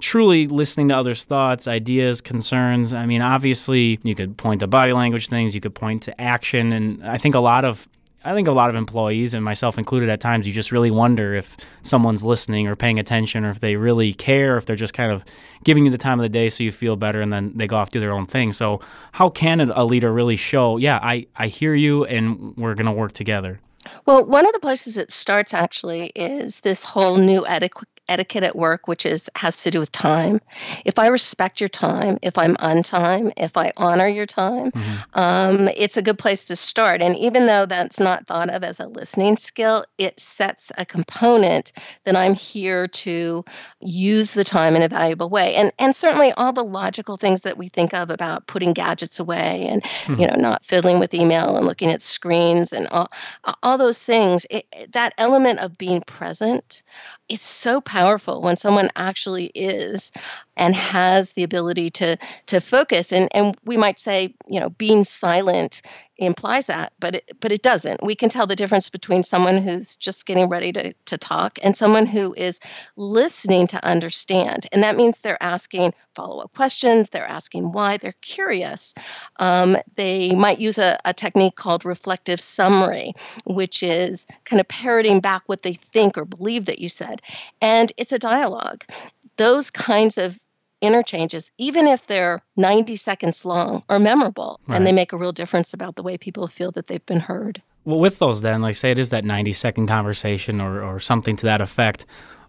truly 0.00 0.46
listening 0.46 0.88
to 0.88 0.96
others' 0.96 1.24
thoughts, 1.24 1.68
ideas, 1.68 2.20
concerns. 2.20 2.92
I 2.92 3.06
mean, 3.06 3.22
obviously, 3.22 3.98
you 4.02 4.14
could 4.14 4.36
point 4.36 4.60
to 4.60 4.66
body 4.66 4.92
language 4.92 5.28
things, 5.28 5.54
you 5.54 5.60
could 5.60 5.74
point 5.74 6.02
to 6.04 6.20
action, 6.20 6.72
and 6.72 7.06
I 7.06 7.18
think 7.18 7.34
a 7.34 7.40
lot 7.40 7.64
of 7.64 7.88
I 8.22 8.34
think 8.34 8.48
a 8.48 8.52
lot 8.52 8.68
of 8.68 8.76
employees, 8.76 9.32
and 9.32 9.42
myself 9.42 9.78
included, 9.78 10.10
at 10.10 10.20
times 10.20 10.46
you 10.46 10.52
just 10.52 10.72
really 10.72 10.90
wonder 10.90 11.32
if 11.34 11.56
someone's 11.80 12.22
listening 12.22 12.68
or 12.68 12.76
paying 12.76 12.98
attention, 12.98 13.46
or 13.46 13.50
if 13.50 13.60
they 13.60 13.76
really 13.76 14.12
care, 14.12 14.58
if 14.58 14.66
they're 14.66 14.76
just 14.76 14.92
kind 14.92 15.10
of 15.10 15.24
giving 15.64 15.86
you 15.86 15.90
the 15.90 15.96
time 15.96 16.20
of 16.20 16.22
the 16.22 16.28
day 16.28 16.50
so 16.50 16.62
you 16.62 16.70
feel 16.70 16.96
better, 16.96 17.22
and 17.22 17.32
then 17.32 17.52
they 17.54 17.66
go 17.66 17.76
off 17.76 17.90
do 17.90 17.98
their 17.98 18.12
own 18.12 18.26
thing. 18.26 18.52
So, 18.52 18.80
how 19.12 19.30
can 19.30 19.60
a 19.60 19.84
leader 19.84 20.12
really 20.12 20.36
show, 20.36 20.76
yeah, 20.76 20.98
I, 21.02 21.26
I 21.36 21.46
hear 21.46 21.74
you, 21.74 22.04
and 22.04 22.54
we're 22.58 22.74
going 22.74 22.86
to 22.86 22.92
work 22.92 23.12
together? 23.12 23.58
Well, 24.04 24.26
one 24.26 24.46
of 24.46 24.52
the 24.52 24.60
places 24.60 24.98
it 24.98 25.10
starts 25.10 25.54
actually 25.54 26.12
is 26.14 26.60
this 26.60 26.84
whole 26.84 27.16
new 27.16 27.46
etiquette 27.46 27.88
etiquette 28.10 28.42
at 28.42 28.56
work, 28.56 28.88
which 28.88 29.06
is 29.06 29.30
has 29.36 29.62
to 29.62 29.70
do 29.70 29.80
with 29.80 29.92
time. 29.92 30.40
If 30.84 30.98
I 30.98 31.06
respect 31.06 31.60
your 31.60 31.68
time, 31.68 32.18
if 32.20 32.36
I'm 32.36 32.56
on 32.58 32.82
time, 32.82 33.32
if 33.36 33.56
I 33.56 33.72
honor 33.76 34.08
your 34.08 34.26
time, 34.26 34.72
mm-hmm. 34.72 35.18
um, 35.18 35.68
it's 35.76 35.96
a 35.96 36.02
good 36.02 36.18
place 36.18 36.46
to 36.48 36.56
start. 36.56 37.00
And 37.00 37.16
even 37.16 37.46
though 37.46 37.64
that's 37.64 38.00
not 38.00 38.26
thought 38.26 38.50
of 38.50 38.64
as 38.64 38.80
a 38.80 38.88
listening 38.88 39.36
skill, 39.36 39.84
it 39.98 40.18
sets 40.18 40.72
a 40.76 40.84
component 40.84 41.72
that 42.04 42.16
I'm 42.16 42.34
here 42.34 42.88
to 42.88 43.44
use 43.80 44.32
the 44.32 44.44
time 44.44 44.74
in 44.76 44.82
a 44.82 44.88
valuable 44.88 45.30
way. 45.30 45.54
And 45.54 45.72
and 45.78 45.94
certainly 45.94 46.32
all 46.32 46.52
the 46.52 46.64
logical 46.64 47.16
things 47.16 47.42
that 47.42 47.56
we 47.56 47.68
think 47.68 47.94
of 47.94 48.10
about 48.10 48.46
putting 48.48 48.72
gadgets 48.72 49.20
away 49.20 49.66
and 49.68 49.82
mm-hmm. 49.82 50.20
you 50.20 50.26
know 50.26 50.36
not 50.36 50.64
fiddling 50.64 50.98
with 50.98 51.14
email 51.14 51.56
and 51.56 51.66
looking 51.66 51.90
at 51.90 52.02
screens 52.02 52.72
and 52.72 52.88
all 52.88 53.08
all 53.62 53.78
those 53.78 54.02
things. 54.02 54.44
It, 54.50 54.66
that 54.92 55.14
element 55.16 55.60
of 55.60 55.78
being 55.78 56.00
present 56.02 56.82
it's 57.30 57.46
so 57.46 57.80
powerful 57.80 58.42
when 58.42 58.56
someone 58.56 58.90
actually 58.96 59.46
is 59.54 60.12
and 60.56 60.74
has 60.74 61.32
the 61.32 61.42
ability 61.44 61.90
to 61.90 62.16
to 62.46 62.60
focus. 62.60 63.12
And 63.12 63.28
and 63.34 63.56
we 63.64 63.76
might 63.76 64.00
say 64.00 64.34
you 64.48 64.60
know 64.60 64.70
being 64.70 65.04
silent 65.04 65.82
implies 66.26 66.66
that 66.66 66.92
but 67.00 67.16
it, 67.16 67.36
but 67.40 67.52
it 67.52 67.62
doesn't. 67.62 68.02
We 68.02 68.14
can 68.14 68.28
tell 68.28 68.46
the 68.46 68.56
difference 68.56 68.88
between 68.88 69.22
someone 69.22 69.58
who's 69.58 69.96
just 69.96 70.26
getting 70.26 70.48
ready 70.48 70.72
to 70.72 70.92
to 70.92 71.18
talk 71.18 71.58
and 71.62 71.76
someone 71.76 72.06
who 72.06 72.34
is 72.36 72.60
listening 72.96 73.66
to 73.68 73.84
understand. 73.84 74.66
And 74.72 74.82
that 74.82 74.96
means 74.96 75.20
they're 75.20 75.42
asking 75.42 75.94
follow-up 76.14 76.52
questions 76.54 77.10
they're 77.10 77.26
asking 77.26 77.72
why 77.72 77.96
they're 77.96 78.14
curious. 78.20 78.94
Um, 79.38 79.76
they 79.96 80.34
might 80.34 80.58
use 80.58 80.76
a, 80.78 80.98
a 81.04 81.14
technique 81.14 81.56
called 81.56 81.84
reflective 81.84 82.40
summary 82.40 83.14
which 83.44 83.82
is 83.82 84.26
kind 84.44 84.60
of 84.60 84.68
parroting 84.68 85.20
back 85.20 85.42
what 85.46 85.62
they 85.62 85.74
think 85.74 86.16
or 86.16 86.24
believe 86.24 86.66
that 86.66 86.78
you 86.78 86.88
said. 86.88 87.22
And 87.60 87.92
it's 87.96 88.12
a 88.12 88.18
dialogue. 88.18 88.84
Those 89.36 89.70
kinds 89.70 90.18
of 90.18 90.38
interchanges, 90.80 91.50
even 91.58 91.86
if 91.86 92.06
they're 92.06 92.42
90 92.56 92.96
seconds 92.96 93.44
long, 93.44 93.82
are 93.88 93.98
memorable 93.98 94.60
right. 94.66 94.76
and 94.76 94.86
they 94.86 94.92
make 94.92 95.12
a 95.12 95.16
real 95.16 95.32
difference 95.32 95.74
about 95.74 95.96
the 95.96 96.02
way 96.02 96.16
people 96.16 96.46
feel 96.46 96.70
that 96.72 96.86
they've 96.86 97.04
been 97.06 97.20
heard. 97.20 97.62
Well, 97.84 97.98
with 97.98 98.18
those, 98.18 98.42
then, 98.42 98.62
like 98.62 98.76
say 98.76 98.90
it 98.90 98.98
is 98.98 99.10
that 99.10 99.24
90 99.24 99.52
second 99.52 99.86
conversation 99.86 100.60
or, 100.60 100.82
or 100.82 101.00
something 101.00 101.36
to 101.36 101.46
that 101.46 101.60
effect, 101.60 102.06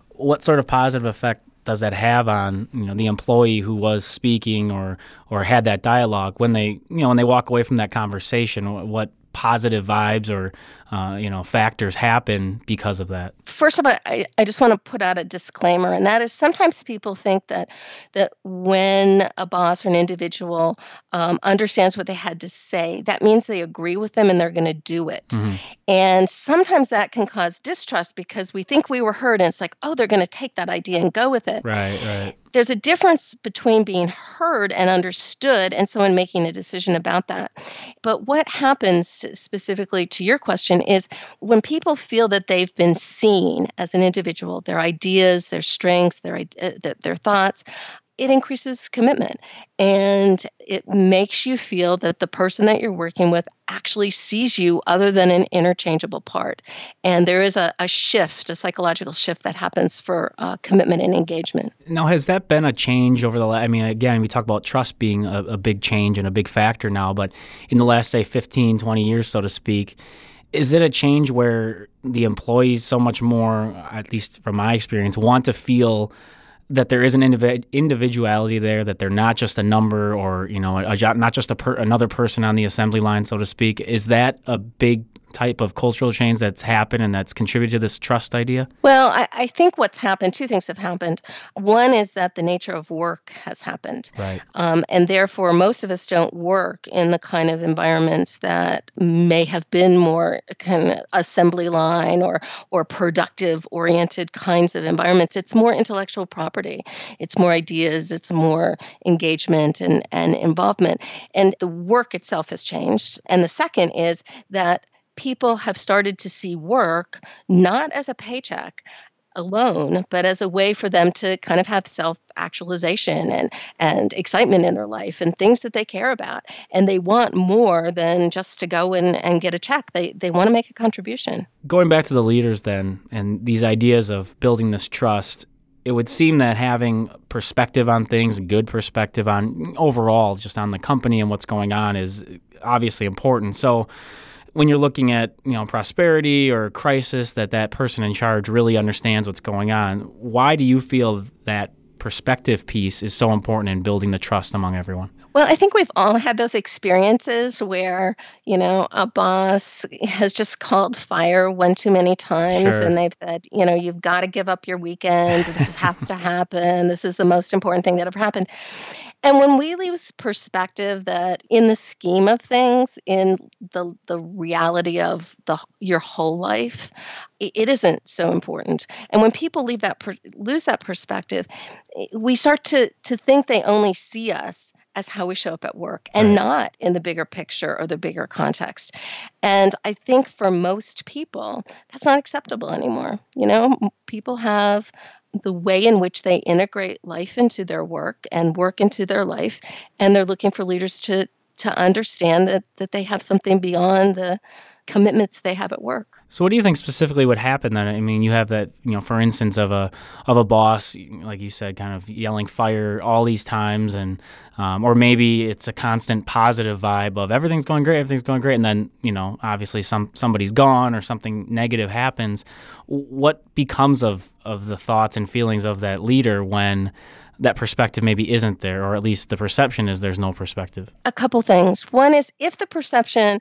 what 0.09 0.43
sort 0.43 0.59
of 0.59 0.67
positive 0.67 1.05
effect 1.05 1.43
does 1.63 1.79
that 1.81 1.93
have 1.93 2.27
on 2.27 2.67
you 2.73 2.85
know 2.85 2.93
the 2.93 3.05
employee 3.05 3.59
who 3.59 3.75
was 3.75 4.03
speaking 4.03 4.71
or 4.71 4.97
or 5.29 5.43
had 5.43 5.63
that 5.65 5.83
dialogue 5.83 6.33
when 6.37 6.53
they 6.53 6.79
you 6.89 6.97
know 6.97 7.09
when 7.09 7.17
they 7.17 7.23
walk 7.23 7.49
away 7.49 7.61
from 7.63 7.77
that 7.77 7.91
conversation 7.91 8.89
what 8.89 9.11
positive 9.33 9.85
vibes 9.85 10.29
or 10.29 10.51
uh, 10.91 11.17
you 11.19 11.29
know 11.29 11.43
factors 11.43 11.95
happen 11.95 12.61
because 12.65 12.99
of 12.99 13.07
that 13.07 13.33
first 13.45 13.79
of 13.79 13.85
all 13.85 13.93
I, 14.05 14.25
I 14.37 14.43
just 14.43 14.59
want 14.59 14.71
to 14.71 14.77
put 14.77 15.01
out 15.01 15.17
a 15.17 15.23
disclaimer 15.23 15.93
and 15.93 16.05
that 16.05 16.21
is 16.21 16.33
sometimes 16.33 16.83
people 16.83 17.15
think 17.15 17.47
that 17.47 17.69
that 18.13 18.33
when 18.43 19.29
a 19.37 19.45
boss 19.45 19.85
or 19.85 19.89
an 19.89 19.95
individual 19.95 20.77
um, 21.13 21.39
understands 21.43 21.97
what 21.97 22.07
they 22.07 22.13
had 22.13 22.41
to 22.41 22.49
say 22.49 23.01
that 23.03 23.21
means 23.21 23.47
they 23.47 23.61
agree 23.61 23.95
with 23.95 24.13
them 24.13 24.29
and 24.29 24.39
they're 24.39 24.51
going 24.51 24.65
to 24.65 24.73
do 24.73 25.07
it 25.07 25.27
mm-hmm. 25.29 25.55
and 25.87 26.29
sometimes 26.29 26.89
that 26.89 27.11
can 27.11 27.25
cause 27.25 27.59
distrust 27.59 28.15
because 28.15 28.53
we 28.53 28.63
think 28.63 28.89
we 28.89 29.01
were 29.01 29.13
heard 29.13 29.41
and 29.41 29.49
it's 29.49 29.61
like 29.61 29.75
oh 29.83 29.95
they're 29.95 30.07
going 30.07 30.19
to 30.19 30.27
take 30.27 30.55
that 30.55 30.69
idea 30.69 30.99
and 30.99 31.13
go 31.13 31.29
with 31.29 31.47
it 31.47 31.61
right 31.63 31.99
right 32.03 32.35
there's 32.53 32.69
a 32.69 32.75
difference 32.75 33.33
between 33.33 33.83
being 33.83 34.07
heard 34.07 34.71
and 34.73 34.89
understood 34.89 35.73
and 35.73 35.89
someone 35.89 36.15
making 36.15 36.45
a 36.45 36.51
decision 36.51 36.95
about 36.95 37.27
that. 37.27 37.51
But 38.01 38.27
what 38.27 38.47
happens 38.49 39.07
specifically 39.33 40.05
to 40.07 40.23
your 40.23 40.37
question 40.37 40.80
is 40.81 41.07
when 41.39 41.61
people 41.61 41.95
feel 41.95 42.27
that 42.29 42.47
they've 42.47 42.73
been 42.75 42.95
seen 42.95 43.67
as 43.77 43.93
an 43.93 44.03
individual, 44.03 44.61
their 44.61 44.79
ideas, 44.79 45.49
their 45.49 45.61
strengths, 45.61 46.21
their 46.21 46.43
uh, 46.61 46.71
their 47.01 47.15
thoughts, 47.15 47.63
it 48.21 48.29
increases 48.29 48.87
commitment 48.87 49.39
and 49.79 50.45
it 50.59 50.87
makes 50.87 51.43
you 51.43 51.57
feel 51.57 51.97
that 51.97 52.19
the 52.19 52.27
person 52.27 52.67
that 52.67 52.79
you're 52.79 52.91
working 52.91 53.31
with 53.31 53.47
actually 53.67 54.11
sees 54.11 54.59
you 54.59 54.79
other 54.85 55.11
than 55.11 55.31
an 55.31 55.47
interchangeable 55.51 56.21
part. 56.21 56.61
And 57.03 57.27
there 57.27 57.41
is 57.41 57.57
a, 57.57 57.73
a 57.79 57.87
shift, 57.87 58.47
a 58.51 58.55
psychological 58.55 59.11
shift 59.11 59.41
that 59.41 59.55
happens 59.55 59.99
for 59.99 60.35
uh, 60.37 60.57
commitment 60.57 61.01
and 61.01 61.15
engagement. 61.15 61.73
Now, 61.87 62.05
has 62.05 62.27
that 62.27 62.47
been 62.47 62.63
a 62.63 62.71
change 62.71 63.23
over 63.23 63.39
the 63.39 63.47
last? 63.47 63.63
I 63.63 63.67
mean, 63.67 63.85
again, 63.85 64.21
we 64.21 64.27
talk 64.27 64.43
about 64.43 64.63
trust 64.63 64.99
being 64.99 65.25
a, 65.25 65.43
a 65.43 65.57
big 65.57 65.81
change 65.81 66.19
and 66.19 66.27
a 66.27 66.31
big 66.31 66.47
factor 66.47 66.91
now, 66.91 67.13
but 67.13 67.31
in 67.69 67.79
the 67.79 67.85
last, 67.85 68.11
say, 68.11 68.23
15, 68.23 68.77
20 68.77 69.03
years, 69.03 69.27
so 69.27 69.41
to 69.41 69.49
speak, 69.49 69.97
is 70.53 70.73
it 70.73 70.81
a 70.81 70.89
change 70.89 71.31
where 71.31 71.87
the 72.03 72.23
employees 72.23 72.83
so 72.83 72.99
much 72.99 73.21
more, 73.21 73.73
at 73.91 74.11
least 74.11 74.41
from 74.43 74.55
my 74.55 74.73
experience, 74.73 75.17
want 75.17 75.45
to 75.45 75.53
feel 75.53 76.11
that 76.69 76.89
there 76.89 77.03
is 77.03 77.13
an 77.13 77.21
indiv- 77.21 77.65
individuality 77.71 78.57
there, 78.57 78.83
that 78.83 78.97
they're 78.97 79.09
not 79.09 79.35
just 79.35 79.57
a 79.57 79.63
number 79.63 80.13
or 80.13 80.47
you 80.47 80.59
know 80.59 80.77
a, 80.77 80.91
a, 80.91 81.13
not 81.13 81.33
just 81.33 81.55
per- 81.57 81.75
another 81.75 82.07
person 82.07 82.43
on 82.43 82.55
the 82.55 82.63
assembly 82.63 82.99
line, 82.99 83.25
so 83.25 83.37
to 83.37 83.45
speak. 83.45 83.79
Is 83.81 84.07
that 84.07 84.39
a 84.47 84.57
big 84.57 85.03
type 85.33 85.61
of 85.61 85.75
cultural 85.75 86.11
change 86.11 86.39
that's 86.39 86.61
happened 86.61 87.03
and 87.03 87.13
that's 87.13 87.33
contributed 87.33 87.71
to 87.71 87.79
this 87.79 87.97
trust 87.97 88.35
idea? 88.35 88.67
Well, 88.81 89.09
I, 89.09 89.27
I, 89.31 89.47
think 89.47 89.77
what's 89.77 89.97
happened, 89.97 90.33
two 90.33 90.47
things 90.47 90.67
have 90.67 90.77
happened. 90.77 91.21
One 91.55 91.93
is 91.93 92.13
that 92.13 92.35
the 92.35 92.41
nature 92.41 92.71
of 92.71 92.89
work 92.89 93.31
has 93.43 93.61
happened. 93.61 94.11
Right. 94.17 94.41
Um, 94.55 94.85
and 94.89 95.07
therefore, 95.07 95.53
most 95.53 95.83
of 95.83 95.91
us 95.91 96.07
don't 96.07 96.33
work 96.33 96.87
in 96.87 97.11
the 97.11 97.19
kind 97.19 97.49
of 97.49 97.63
environments 97.63 98.39
that 98.39 98.91
may 98.97 99.45
have 99.45 99.69
been 99.71 99.97
more 99.97 100.41
kind 100.59 100.91
of 100.91 100.99
assembly 101.13 101.69
line 101.69 102.21
or, 102.21 102.41
or 102.71 102.85
productive 102.85 103.67
oriented 103.71 104.33
kinds 104.33 104.75
of 104.75 104.83
environments. 104.83 105.35
It's 105.35 105.55
more 105.55 105.73
intellectual 105.73 106.25
property, 106.25 106.81
it's 107.19 107.37
more 107.37 107.51
ideas, 107.51 108.11
it's 108.11 108.31
more 108.31 108.77
engagement 109.05 109.81
and, 109.81 110.07
and 110.11 110.35
involvement. 110.35 111.01
And 111.33 111.55
the 111.59 111.67
work 111.67 112.13
itself 112.13 112.49
has 112.49 112.63
changed. 112.63 113.19
And 113.27 113.43
the 113.43 113.47
second 113.47 113.91
is 113.91 114.23
that 114.49 114.85
people 115.15 115.55
have 115.57 115.77
started 115.77 116.17
to 116.19 116.29
see 116.29 116.55
work 116.55 117.19
not 117.49 117.91
as 117.91 118.09
a 118.09 118.15
paycheck 118.15 118.83
alone, 119.35 120.03
but 120.09 120.25
as 120.25 120.41
a 120.41 120.49
way 120.49 120.73
for 120.73 120.89
them 120.89 121.11
to 121.11 121.37
kind 121.37 121.59
of 121.59 121.67
have 121.67 121.87
self 121.87 122.17
actualization 122.37 123.31
and, 123.31 123.51
and 123.79 124.13
excitement 124.13 124.65
in 124.65 124.75
their 124.75 124.87
life 124.87 125.21
and 125.21 125.37
things 125.37 125.61
that 125.61 125.73
they 125.73 125.85
care 125.85 126.11
about. 126.11 126.43
And 126.71 126.87
they 126.87 126.99
want 126.99 127.33
more 127.33 127.91
than 127.91 128.29
just 128.29 128.59
to 128.59 128.67
go 128.67 128.93
and, 128.93 129.17
and 129.17 129.41
get 129.41 129.53
a 129.53 129.59
check. 129.59 129.91
They, 129.93 130.13
they 130.13 130.31
want 130.31 130.47
to 130.47 130.53
make 130.53 130.69
a 130.69 130.73
contribution. 130.73 131.47
Going 131.67 131.89
back 131.89 132.05
to 132.05 132.13
the 132.13 132.23
leaders 132.23 132.63
then 132.63 132.99
and 133.11 133.45
these 133.45 133.63
ideas 133.63 134.09
of 134.09 134.37
building 134.39 134.71
this 134.71 134.87
trust, 134.87 135.45
it 135.83 135.93
would 135.93 136.09
seem 136.09 136.37
that 136.37 136.57
having 136.57 137.09
perspective 137.29 137.89
on 137.89 138.05
things, 138.05 138.39
good 138.39 138.67
perspective 138.67 139.27
on 139.27 139.73
overall, 139.77 140.35
just 140.35 140.57
on 140.57 140.71
the 140.71 140.79
company 140.79 141.19
and 141.19 141.29
what's 141.29 141.45
going 141.45 141.73
on, 141.73 141.95
is 141.95 142.23
obviously 142.61 143.05
important. 143.05 143.55
So, 143.55 143.87
when 144.53 144.67
you're 144.67 144.77
looking 144.77 145.11
at 145.11 145.35
you 145.45 145.53
know 145.53 145.65
prosperity 145.65 146.51
or 146.51 146.69
crisis 146.69 147.33
that 147.33 147.51
that 147.51 147.71
person 147.71 148.03
in 148.03 148.13
charge 148.13 148.49
really 148.49 148.77
understands 148.77 149.27
what's 149.27 149.39
going 149.39 149.71
on 149.71 149.99
why 149.99 150.55
do 150.55 150.63
you 150.63 150.81
feel 150.81 151.25
that 151.45 151.73
perspective 151.99 152.65
piece 152.65 153.03
is 153.03 153.13
so 153.13 153.31
important 153.31 153.69
in 153.69 153.81
building 153.81 154.11
the 154.11 154.19
trust 154.19 154.53
among 154.53 154.75
everyone 154.75 155.09
well 155.33 155.47
i 155.47 155.55
think 155.55 155.73
we've 155.73 155.91
all 155.95 156.17
had 156.17 156.37
those 156.37 156.55
experiences 156.55 157.61
where 157.61 158.15
you 158.45 158.57
know 158.57 158.87
a 158.91 159.07
boss 159.07 159.85
has 160.03 160.33
just 160.33 160.59
called 160.59 160.95
fire 160.95 161.49
one 161.49 161.75
too 161.75 161.91
many 161.91 162.15
times 162.15 162.61
sure. 162.63 162.81
and 162.81 162.97
they've 162.97 163.13
said 163.19 163.45
you 163.51 163.65
know 163.65 163.75
you've 163.75 164.01
got 164.01 164.21
to 164.21 164.27
give 164.27 164.49
up 164.49 164.67
your 164.67 164.77
weekends 164.77 165.47
this 165.53 165.75
has 165.75 166.05
to 166.05 166.15
happen 166.15 166.87
this 166.87 167.05
is 167.05 167.17
the 167.17 167.25
most 167.25 167.53
important 167.53 167.83
thing 167.83 167.95
that 167.95 168.07
ever 168.07 168.19
happened 168.19 168.47
and 169.23 169.37
when 169.37 169.57
we 169.57 169.75
lose 169.75 170.09
perspective 170.11 171.05
that 171.05 171.43
in 171.49 171.67
the 171.67 171.75
scheme 171.75 172.27
of 172.27 172.41
things, 172.41 172.97
in 173.05 173.37
the 173.71 173.95
the 174.07 174.19
reality 174.19 174.99
of 174.99 175.35
the 175.45 175.57
your 175.79 175.99
whole 175.99 176.39
life, 176.39 176.91
it, 177.39 177.51
it 177.53 177.69
isn't 177.69 178.07
so 178.09 178.31
important. 178.31 178.87
And 179.11 179.21
when 179.21 179.31
people 179.31 179.63
leave 179.63 179.81
that 179.81 179.99
per, 179.99 180.15
lose 180.35 180.63
that 180.63 180.79
perspective, 180.79 181.47
we 182.13 182.35
start 182.35 182.63
to 182.65 182.89
to 183.03 183.15
think 183.15 183.45
they 183.45 183.61
only 183.63 183.93
see 183.93 184.31
us 184.31 184.73
as 184.95 185.07
how 185.07 185.25
we 185.25 185.35
show 185.35 185.53
up 185.53 185.65
at 185.65 185.75
work 185.75 186.09
and 186.13 186.29
right. 186.29 186.35
not 186.35 186.77
in 186.79 186.93
the 186.93 186.99
bigger 186.99 187.25
picture 187.25 187.79
or 187.79 187.87
the 187.87 187.97
bigger 187.97 188.27
context. 188.27 188.95
And 189.41 189.73
I 189.85 189.93
think 189.93 190.27
for 190.27 190.51
most 190.51 191.05
people, 191.05 191.63
that's 191.91 192.05
not 192.05 192.19
acceptable 192.19 192.71
anymore. 192.71 193.19
You 193.35 193.47
know, 193.47 193.77
people 194.05 194.37
have 194.37 194.91
the 195.43 195.53
way 195.53 195.85
in 195.85 195.99
which 195.99 196.23
they 196.23 196.37
integrate 196.37 196.99
life 197.03 197.37
into 197.37 197.63
their 197.63 197.85
work 197.85 198.27
and 198.31 198.57
work 198.57 198.81
into 198.81 199.05
their 199.05 199.23
life 199.23 199.61
and 199.99 200.15
they're 200.15 200.25
looking 200.25 200.51
for 200.51 200.65
leaders 200.65 200.99
to 201.01 201.27
to 201.57 201.77
understand 201.79 202.47
that 202.47 202.63
that 202.75 202.91
they 202.91 203.03
have 203.03 203.21
something 203.21 203.59
beyond 203.59 204.15
the 204.15 204.39
commitments 204.87 205.41
they 205.41 205.53
have 205.53 205.71
at 205.71 205.81
work. 205.81 206.19
So, 206.29 206.45
what 206.45 206.49
do 206.49 206.55
you 206.55 206.63
think 206.63 206.77
specifically 206.77 207.25
would 207.25 207.37
happen 207.37 207.73
then? 207.73 207.87
I 207.87 207.99
mean, 207.99 208.21
you 208.21 208.31
have 208.31 208.47
that, 208.49 208.71
you 208.83 208.91
know, 208.91 209.01
for 209.01 209.19
instance, 209.19 209.57
of 209.57 209.71
a 209.71 209.91
of 210.27 210.37
a 210.37 210.43
boss, 210.43 210.95
like 211.23 211.39
you 211.39 211.49
said, 211.49 211.75
kind 211.75 211.93
of 211.93 212.09
yelling 212.09 212.45
fire 212.45 213.01
all 213.01 213.23
these 213.23 213.43
times, 213.43 213.93
and 213.93 214.21
um, 214.57 214.83
or 214.83 214.95
maybe 214.95 215.49
it's 215.49 215.67
a 215.67 215.73
constant 215.73 216.25
positive 216.25 216.79
vibe 216.79 217.17
of 217.17 217.31
everything's 217.31 217.65
going 217.65 217.83
great, 217.83 217.99
everything's 217.99 218.23
going 218.23 218.41
great, 218.41 218.55
and 218.55 218.65
then 218.65 218.89
you 219.01 219.11
know, 219.11 219.37
obviously, 219.43 219.81
some 219.81 220.09
somebody's 220.13 220.51
gone 220.51 220.95
or 220.95 221.01
something 221.01 221.45
negative 221.49 221.89
happens. 221.89 222.45
What 222.87 223.53
becomes 223.55 224.03
of 224.03 224.29
of 224.45 224.67
the 224.67 224.77
thoughts 224.77 225.17
and 225.17 225.29
feelings 225.29 225.65
of 225.65 225.79
that 225.81 226.01
leader 226.01 226.43
when 226.43 226.91
that 227.41 227.55
perspective 227.55 228.03
maybe 228.03 228.31
isn't 228.31 228.61
there, 228.61 228.85
or 228.85 228.95
at 228.95 229.03
least 229.03 229.29
the 229.29 229.37
perception 229.37 229.89
is 229.89 229.99
there's 229.99 230.19
no 230.19 230.31
perspective? 230.31 230.89
A 231.05 231.11
couple 231.11 231.41
things. 231.41 231.91
One 231.91 232.13
is 232.13 232.31
if 232.39 232.57
the 232.57 232.67
perception 232.67 233.39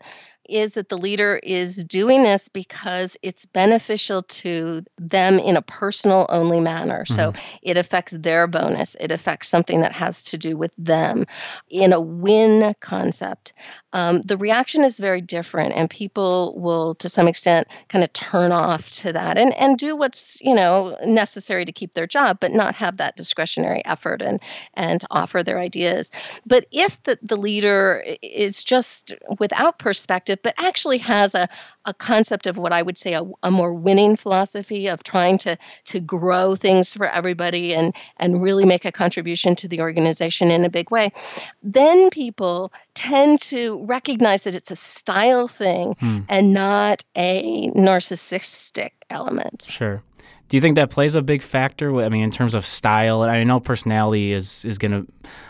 is 0.50 0.74
that 0.74 0.88
the 0.88 0.98
leader 0.98 1.40
is 1.42 1.84
doing 1.84 2.22
this 2.22 2.48
because 2.48 3.16
it's 3.22 3.46
beneficial 3.46 4.22
to 4.22 4.82
them 4.98 5.38
in 5.38 5.56
a 5.56 5.62
personal 5.62 6.26
only 6.28 6.60
manner. 6.60 7.04
Mm-hmm. 7.04 7.14
So 7.14 7.32
it 7.62 7.76
affects 7.76 8.12
their 8.12 8.46
bonus, 8.46 8.96
it 9.00 9.10
affects 9.10 9.48
something 9.48 9.80
that 9.80 9.92
has 9.92 10.22
to 10.24 10.38
do 10.38 10.56
with 10.56 10.74
them 10.76 11.26
in 11.68 11.92
a 11.92 12.00
win 12.00 12.74
concept. 12.80 13.52
Um, 13.92 14.20
the 14.22 14.36
reaction 14.36 14.84
is 14.84 14.98
very 14.98 15.20
different, 15.20 15.74
and 15.74 15.90
people 15.90 16.54
will, 16.58 16.94
to 16.96 17.08
some 17.08 17.26
extent, 17.26 17.66
kind 17.88 18.04
of 18.04 18.12
turn 18.12 18.52
off 18.52 18.90
to 18.90 19.12
that 19.12 19.36
and, 19.36 19.52
and 19.56 19.78
do 19.78 19.96
what's 19.96 20.40
you 20.40 20.54
know 20.54 20.96
necessary 21.04 21.64
to 21.64 21.72
keep 21.72 21.94
their 21.94 22.06
job, 22.06 22.38
but 22.40 22.52
not 22.52 22.74
have 22.74 22.96
that 22.98 23.16
discretionary 23.16 23.84
effort 23.84 24.22
and 24.22 24.40
and 24.74 25.04
offer 25.10 25.42
their 25.42 25.58
ideas. 25.58 26.10
But 26.46 26.66
if 26.70 27.02
the, 27.02 27.18
the 27.22 27.36
leader 27.36 28.04
is 28.22 28.62
just 28.62 29.12
without 29.38 29.78
perspective, 29.78 30.39
but 30.42 30.54
actually 30.58 30.98
has 30.98 31.34
a, 31.34 31.48
a 31.84 31.94
concept 31.94 32.46
of 32.46 32.56
what 32.56 32.72
I 32.72 32.82
would 32.82 32.98
say 32.98 33.14
a, 33.14 33.22
a 33.42 33.50
more 33.50 33.72
winning 33.72 34.16
philosophy 34.16 34.86
of 34.86 35.02
trying 35.02 35.38
to 35.38 35.56
to 35.84 36.00
grow 36.00 36.54
things 36.54 36.94
for 36.94 37.06
everybody 37.06 37.74
and 37.74 37.94
and 38.18 38.42
really 38.42 38.64
make 38.64 38.84
a 38.84 38.92
contribution 38.92 39.54
to 39.56 39.68
the 39.68 39.80
organization 39.80 40.50
in 40.50 40.64
a 40.64 40.70
big 40.70 40.90
way, 40.90 41.12
then 41.62 42.10
people 42.10 42.72
tend 42.94 43.40
to 43.42 43.84
recognize 43.84 44.42
that 44.42 44.54
it's 44.54 44.70
a 44.70 44.76
style 44.76 45.48
thing 45.48 45.96
hmm. 46.00 46.20
and 46.28 46.52
not 46.52 47.04
a 47.16 47.70
narcissistic 47.70 48.90
element. 49.10 49.66
Sure. 49.68 50.02
Do 50.50 50.56
you 50.56 50.60
think 50.60 50.74
that 50.74 50.90
plays 50.90 51.14
a 51.14 51.22
big 51.22 51.42
factor? 51.42 51.94
I 52.00 52.08
mean, 52.08 52.24
in 52.24 52.32
terms 52.32 52.56
of 52.56 52.66
style, 52.66 53.22
I 53.22 53.44
know 53.44 53.60
personality 53.60 54.32
is 54.32 54.64
is 54.64 54.78
going 54.78 54.90
to 54.90 55.06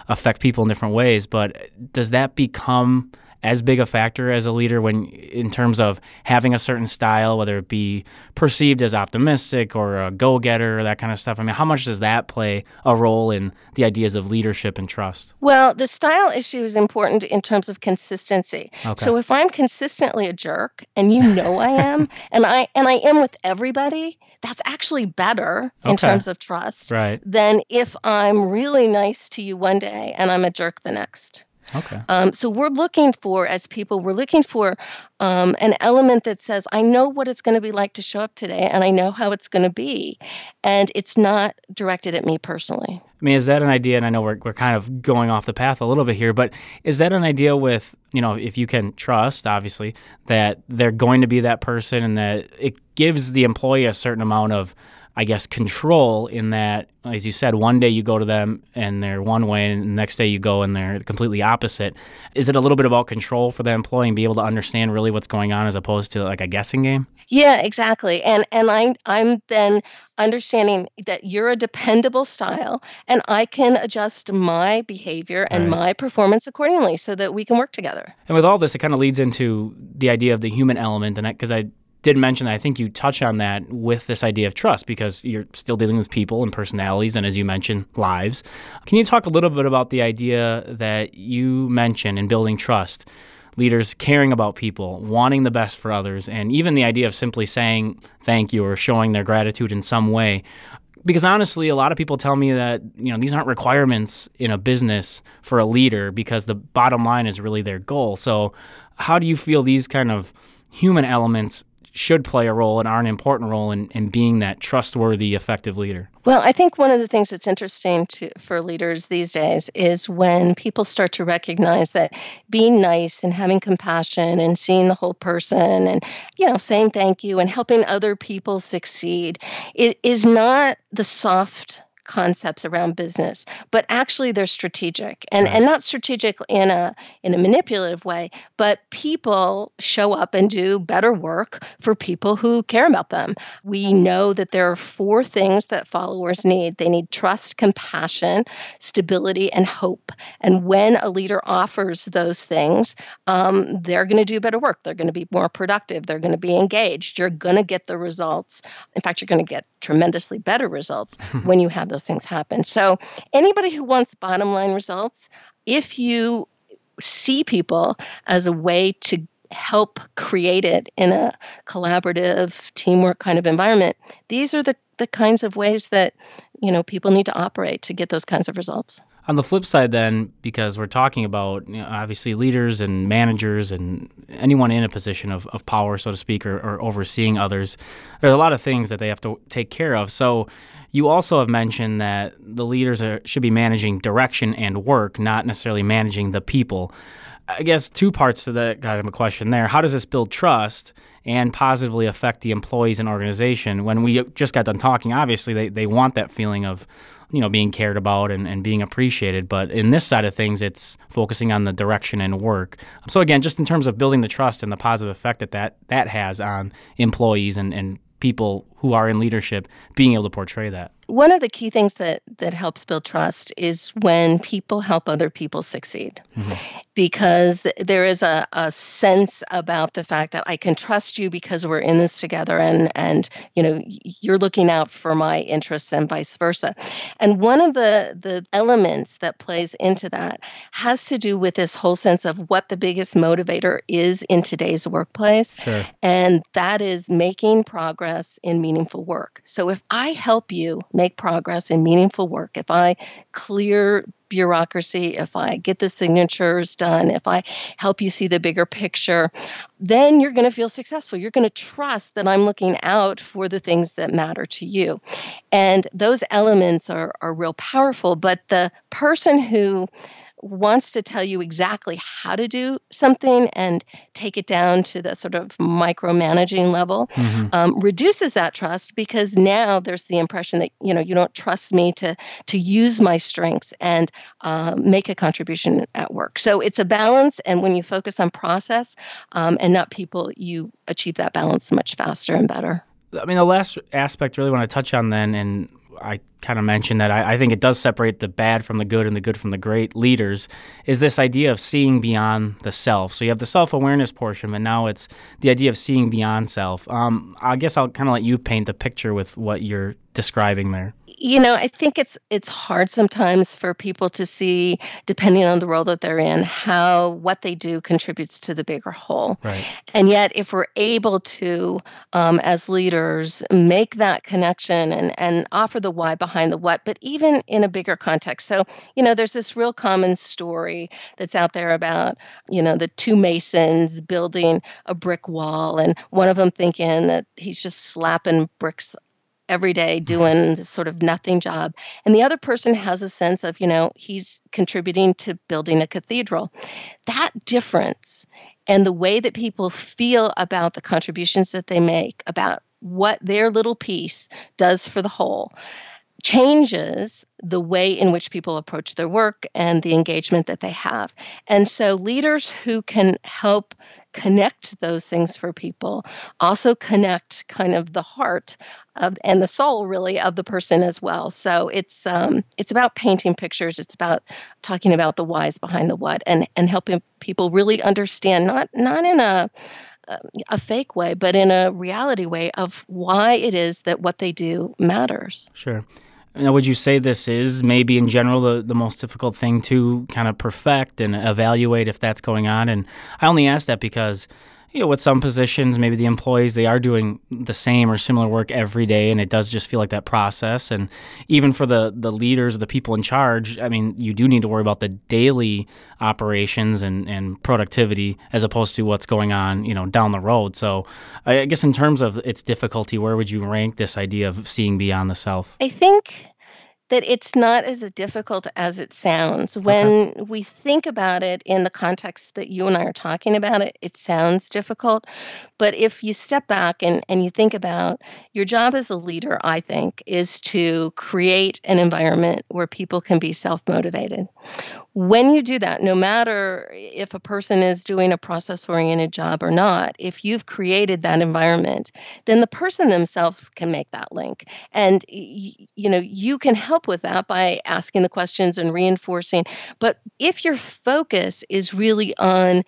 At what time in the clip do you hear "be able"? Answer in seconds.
64.17-64.37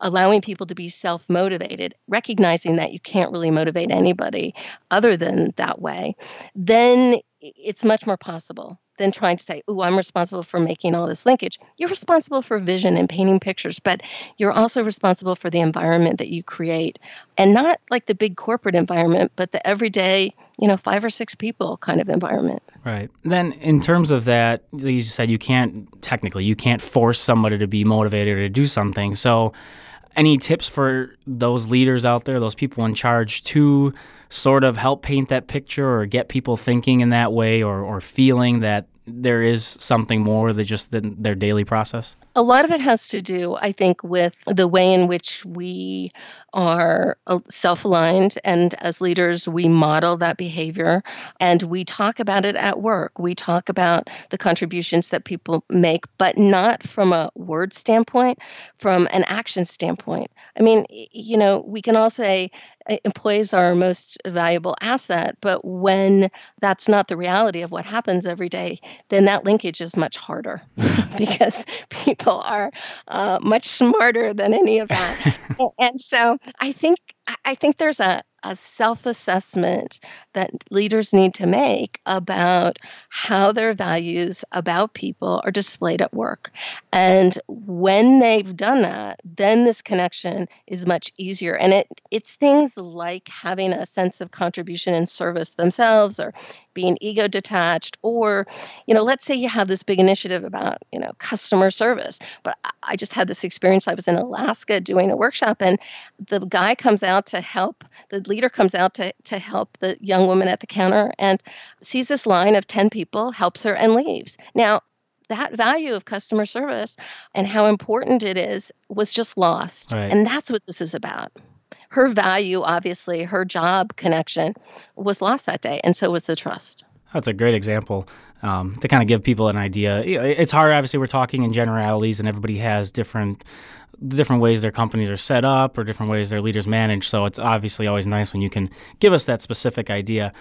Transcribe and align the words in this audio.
allowing 0.00 0.40
people 0.40 0.66
to 0.66 0.74
be 0.74 0.88
self 0.88 1.28
motivated, 1.28 1.94
recognizing 2.08 2.76
that 2.76 2.92
you 2.92 3.00
can't 3.00 3.32
really 3.32 3.50
motivate 3.50 3.90
anybody 3.90 4.54
other 4.90 5.16
than 5.16 5.52
that 5.56 5.80
way, 5.80 6.14
then 6.54 7.18
it's 7.40 7.84
much 7.84 8.06
more 8.06 8.16
possible 8.16 8.78
than 8.98 9.12
trying 9.12 9.36
to 9.36 9.44
say, 9.44 9.62
oh, 9.68 9.82
I'm 9.82 9.96
responsible 9.96 10.42
for 10.42 10.58
making 10.58 10.94
all 10.94 11.06
this 11.06 11.24
linkage. 11.24 11.58
You're 11.76 11.88
responsible 11.88 12.42
for 12.42 12.58
vision 12.58 12.96
and 12.96 13.08
painting 13.08 13.38
pictures, 13.40 13.78
but 13.78 14.02
you're 14.38 14.52
also 14.52 14.82
responsible 14.82 15.36
for 15.36 15.50
the 15.50 15.60
environment 15.60 16.18
that 16.18 16.28
you 16.28 16.42
create. 16.42 16.98
And 17.36 17.54
not 17.54 17.80
like 17.90 18.06
the 18.06 18.14
big 18.14 18.36
corporate 18.36 18.74
environment, 18.74 19.32
but 19.36 19.52
the 19.52 19.64
everyday, 19.66 20.34
you 20.58 20.66
know, 20.66 20.76
five 20.76 21.04
or 21.04 21.10
six 21.10 21.34
people 21.34 21.76
kind 21.76 22.00
of 22.00 22.08
environment. 22.08 22.62
Right. 22.84 23.10
Then, 23.22 23.52
in 23.52 23.80
terms 23.80 24.10
of 24.10 24.24
that, 24.24 24.64
you 24.72 25.02
said 25.02 25.30
you 25.30 25.38
can't, 25.38 25.86
technically, 26.02 26.44
you 26.44 26.56
can't 26.56 26.82
force 26.82 27.20
somebody 27.20 27.58
to 27.58 27.68
be 27.68 27.84
motivated 27.84 28.36
or 28.36 28.40
to 28.40 28.48
do 28.48 28.66
something. 28.66 29.14
So, 29.14 29.52
any 30.18 30.36
tips 30.36 30.68
for 30.68 31.14
those 31.26 31.68
leaders 31.68 32.04
out 32.04 32.24
there, 32.24 32.40
those 32.40 32.56
people 32.56 32.84
in 32.84 32.94
charge 32.94 33.42
to 33.44 33.94
sort 34.30 34.64
of 34.64 34.76
help 34.76 35.02
paint 35.02 35.28
that 35.28 35.46
picture 35.46 35.98
or 35.98 36.04
get 36.06 36.28
people 36.28 36.56
thinking 36.56 37.00
in 37.00 37.10
that 37.10 37.32
way 37.32 37.62
or, 37.62 37.80
or 37.80 38.00
feeling 38.00 38.60
that 38.60 38.86
there 39.06 39.42
is 39.42 39.64
something 39.80 40.22
more 40.22 40.52
than 40.52 40.66
just 40.66 40.90
the, 40.90 41.00
their 41.16 41.36
daily 41.36 41.64
process? 41.64 42.16
A 42.34 42.42
lot 42.42 42.64
of 42.64 42.70
it 42.70 42.80
has 42.80 43.08
to 43.08 43.20
do, 43.20 43.56
I 43.56 43.72
think, 43.72 44.02
with 44.04 44.36
the 44.46 44.68
way 44.68 44.92
in 44.92 45.08
which 45.08 45.44
we 45.44 46.12
are 46.52 47.18
uh, 47.26 47.40
self 47.48 47.84
aligned. 47.84 48.38
And 48.44 48.74
as 48.82 49.00
leaders, 49.00 49.48
we 49.48 49.68
model 49.68 50.16
that 50.18 50.36
behavior 50.36 51.02
and 51.40 51.62
we 51.64 51.84
talk 51.84 52.20
about 52.20 52.44
it 52.44 52.56
at 52.56 52.80
work. 52.80 53.18
We 53.18 53.34
talk 53.34 53.68
about 53.68 54.08
the 54.30 54.38
contributions 54.38 55.10
that 55.10 55.24
people 55.24 55.64
make, 55.68 56.04
but 56.16 56.38
not 56.38 56.86
from 56.86 57.12
a 57.12 57.30
word 57.34 57.74
standpoint, 57.74 58.38
from 58.78 59.08
an 59.10 59.24
action 59.24 59.64
standpoint. 59.64 60.30
I 60.58 60.62
mean, 60.62 60.86
you 60.90 61.36
know, 61.36 61.64
we 61.66 61.82
can 61.82 61.96
all 61.96 62.10
say 62.10 62.50
employees 63.04 63.52
are 63.52 63.66
our 63.66 63.74
most 63.74 64.18
valuable 64.26 64.76
asset, 64.80 65.36
but 65.40 65.64
when 65.64 66.30
that's 66.60 66.88
not 66.88 67.08
the 67.08 67.16
reality 67.16 67.60
of 67.62 67.70
what 67.70 67.84
happens 67.84 68.26
every 68.26 68.48
day, 68.48 68.80
then 69.08 69.24
that 69.26 69.44
linkage 69.44 69.80
is 69.80 69.96
much 69.96 70.16
harder 70.16 70.62
because 71.18 71.64
people 72.18 72.40
are 72.40 72.70
uh, 73.08 73.38
much 73.42 73.66
smarter 73.66 74.34
than 74.34 74.52
any 74.54 74.78
of 74.78 74.88
that. 74.88 75.38
and 75.78 76.00
so 76.00 76.38
I 76.60 76.72
think 76.72 76.98
I 77.44 77.54
think 77.54 77.76
there's 77.78 78.00
a 78.00 78.22
a 78.42 78.54
self 78.56 79.06
assessment 79.06 80.00
that 80.34 80.50
leaders 80.70 81.12
need 81.12 81.34
to 81.34 81.46
make 81.46 82.00
about 82.06 82.78
how 83.08 83.52
their 83.52 83.74
values 83.74 84.44
about 84.52 84.94
people 84.94 85.40
are 85.44 85.50
displayed 85.50 86.02
at 86.02 86.14
work. 86.14 86.50
And 86.92 87.38
when 87.48 88.20
they've 88.20 88.56
done 88.56 88.82
that, 88.82 89.20
then 89.24 89.64
this 89.64 89.82
connection 89.82 90.48
is 90.66 90.86
much 90.86 91.12
easier. 91.16 91.56
And 91.56 91.72
it, 91.72 91.88
it's 92.10 92.34
things 92.34 92.76
like 92.76 93.28
having 93.28 93.72
a 93.72 93.86
sense 93.86 94.20
of 94.20 94.30
contribution 94.30 94.94
and 94.94 95.08
service 95.08 95.54
themselves 95.54 96.20
or 96.20 96.32
being 96.78 96.96
ego 97.00 97.26
detached 97.26 97.96
or 98.02 98.46
you 98.86 98.94
know 98.94 99.02
let's 99.02 99.24
say 99.24 99.34
you 99.34 99.48
have 99.48 99.66
this 99.66 99.82
big 99.82 99.98
initiative 99.98 100.44
about 100.44 100.78
you 100.92 100.98
know 101.00 101.10
customer 101.18 101.72
service 101.72 102.20
but 102.44 102.56
i 102.84 102.94
just 102.94 103.12
had 103.12 103.26
this 103.26 103.42
experience 103.42 103.88
i 103.88 103.94
was 103.94 104.06
in 104.06 104.14
alaska 104.14 104.80
doing 104.80 105.10
a 105.10 105.16
workshop 105.16 105.60
and 105.60 105.80
the 106.28 106.38
guy 106.46 106.76
comes 106.76 107.02
out 107.02 107.26
to 107.26 107.40
help 107.40 107.84
the 108.10 108.20
leader 108.28 108.48
comes 108.48 108.74
out 108.74 108.94
to, 108.94 109.12
to 109.24 109.38
help 109.38 109.76
the 109.78 109.96
young 110.00 110.26
woman 110.26 110.48
at 110.48 110.60
the 110.60 110.66
counter 110.66 111.10
and 111.18 111.42
sees 111.80 112.08
this 112.08 112.26
line 112.26 112.54
of 112.54 112.66
10 112.66 112.90
people 112.90 113.30
helps 113.30 113.62
her 113.62 113.74
and 113.74 113.94
leaves 113.94 114.36
now 114.54 114.80
that 115.28 115.52
value 115.54 115.94
of 115.94 116.06
customer 116.06 116.46
service 116.46 116.96
and 117.34 117.46
how 117.46 117.66
important 117.66 118.22
it 118.22 118.36
is 118.36 118.72
was 118.88 119.12
just 119.12 119.36
lost 119.36 119.92
right. 119.92 120.10
and 120.12 120.26
that's 120.26 120.50
what 120.50 120.64
this 120.66 120.80
is 120.80 120.94
about 120.94 121.32
her 121.90 122.08
value, 122.08 122.62
obviously, 122.62 123.22
her 123.22 123.44
job 123.44 123.96
connection 123.96 124.54
was 124.96 125.22
lost 125.22 125.46
that 125.46 125.62
day, 125.62 125.80
and 125.84 125.96
so 125.96 126.10
was 126.10 126.26
the 126.26 126.36
trust. 126.36 126.84
That's 127.14 127.26
a 127.26 127.32
great 127.32 127.54
example 127.54 128.06
um, 128.42 128.76
to 128.80 128.88
kind 128.88 129.02
of 129.02 129.08
give 129.08 129.22
people 129.22 129.48
an 129.48 129.56
idea. 129.56 130.02
It's 130.02 130.52
hard, 130.52 130.72
obviously, 130.72 130.98
we're 130.98 131.06
talking 131.06 131.42
in 131.42 131.52
generalities, 131.52 132.20
and 132.20 132.28
everybody 132.28 132.58
has 132.58 132.92
different 132.92 133.42
different 134.06 134.42
ways 134.42 134.62
their 134.62 134.70
companies 134.70 135.10
are 135.10 135.16
set 135.16 135.44
up 135.44 135.76
or 135.76 135.84
different 135.84 136.10
ways 136.10 136.30
their 136.30 136.40
leaders 136.40 136.66
manage. 136.66 137.08
So 137.08 137.24
it's 137.24 137.38
obviously 137.38 137.86
always 137.86 138.06
nice 138.06 138.32
when 138.32 138.42
you 138.42 138.50
can 138.50 138.70
give 139.00 139.12
us 139.12 139.24
that 139.26 139.42
specific 139.42 139.90
idea. 139.90 140.32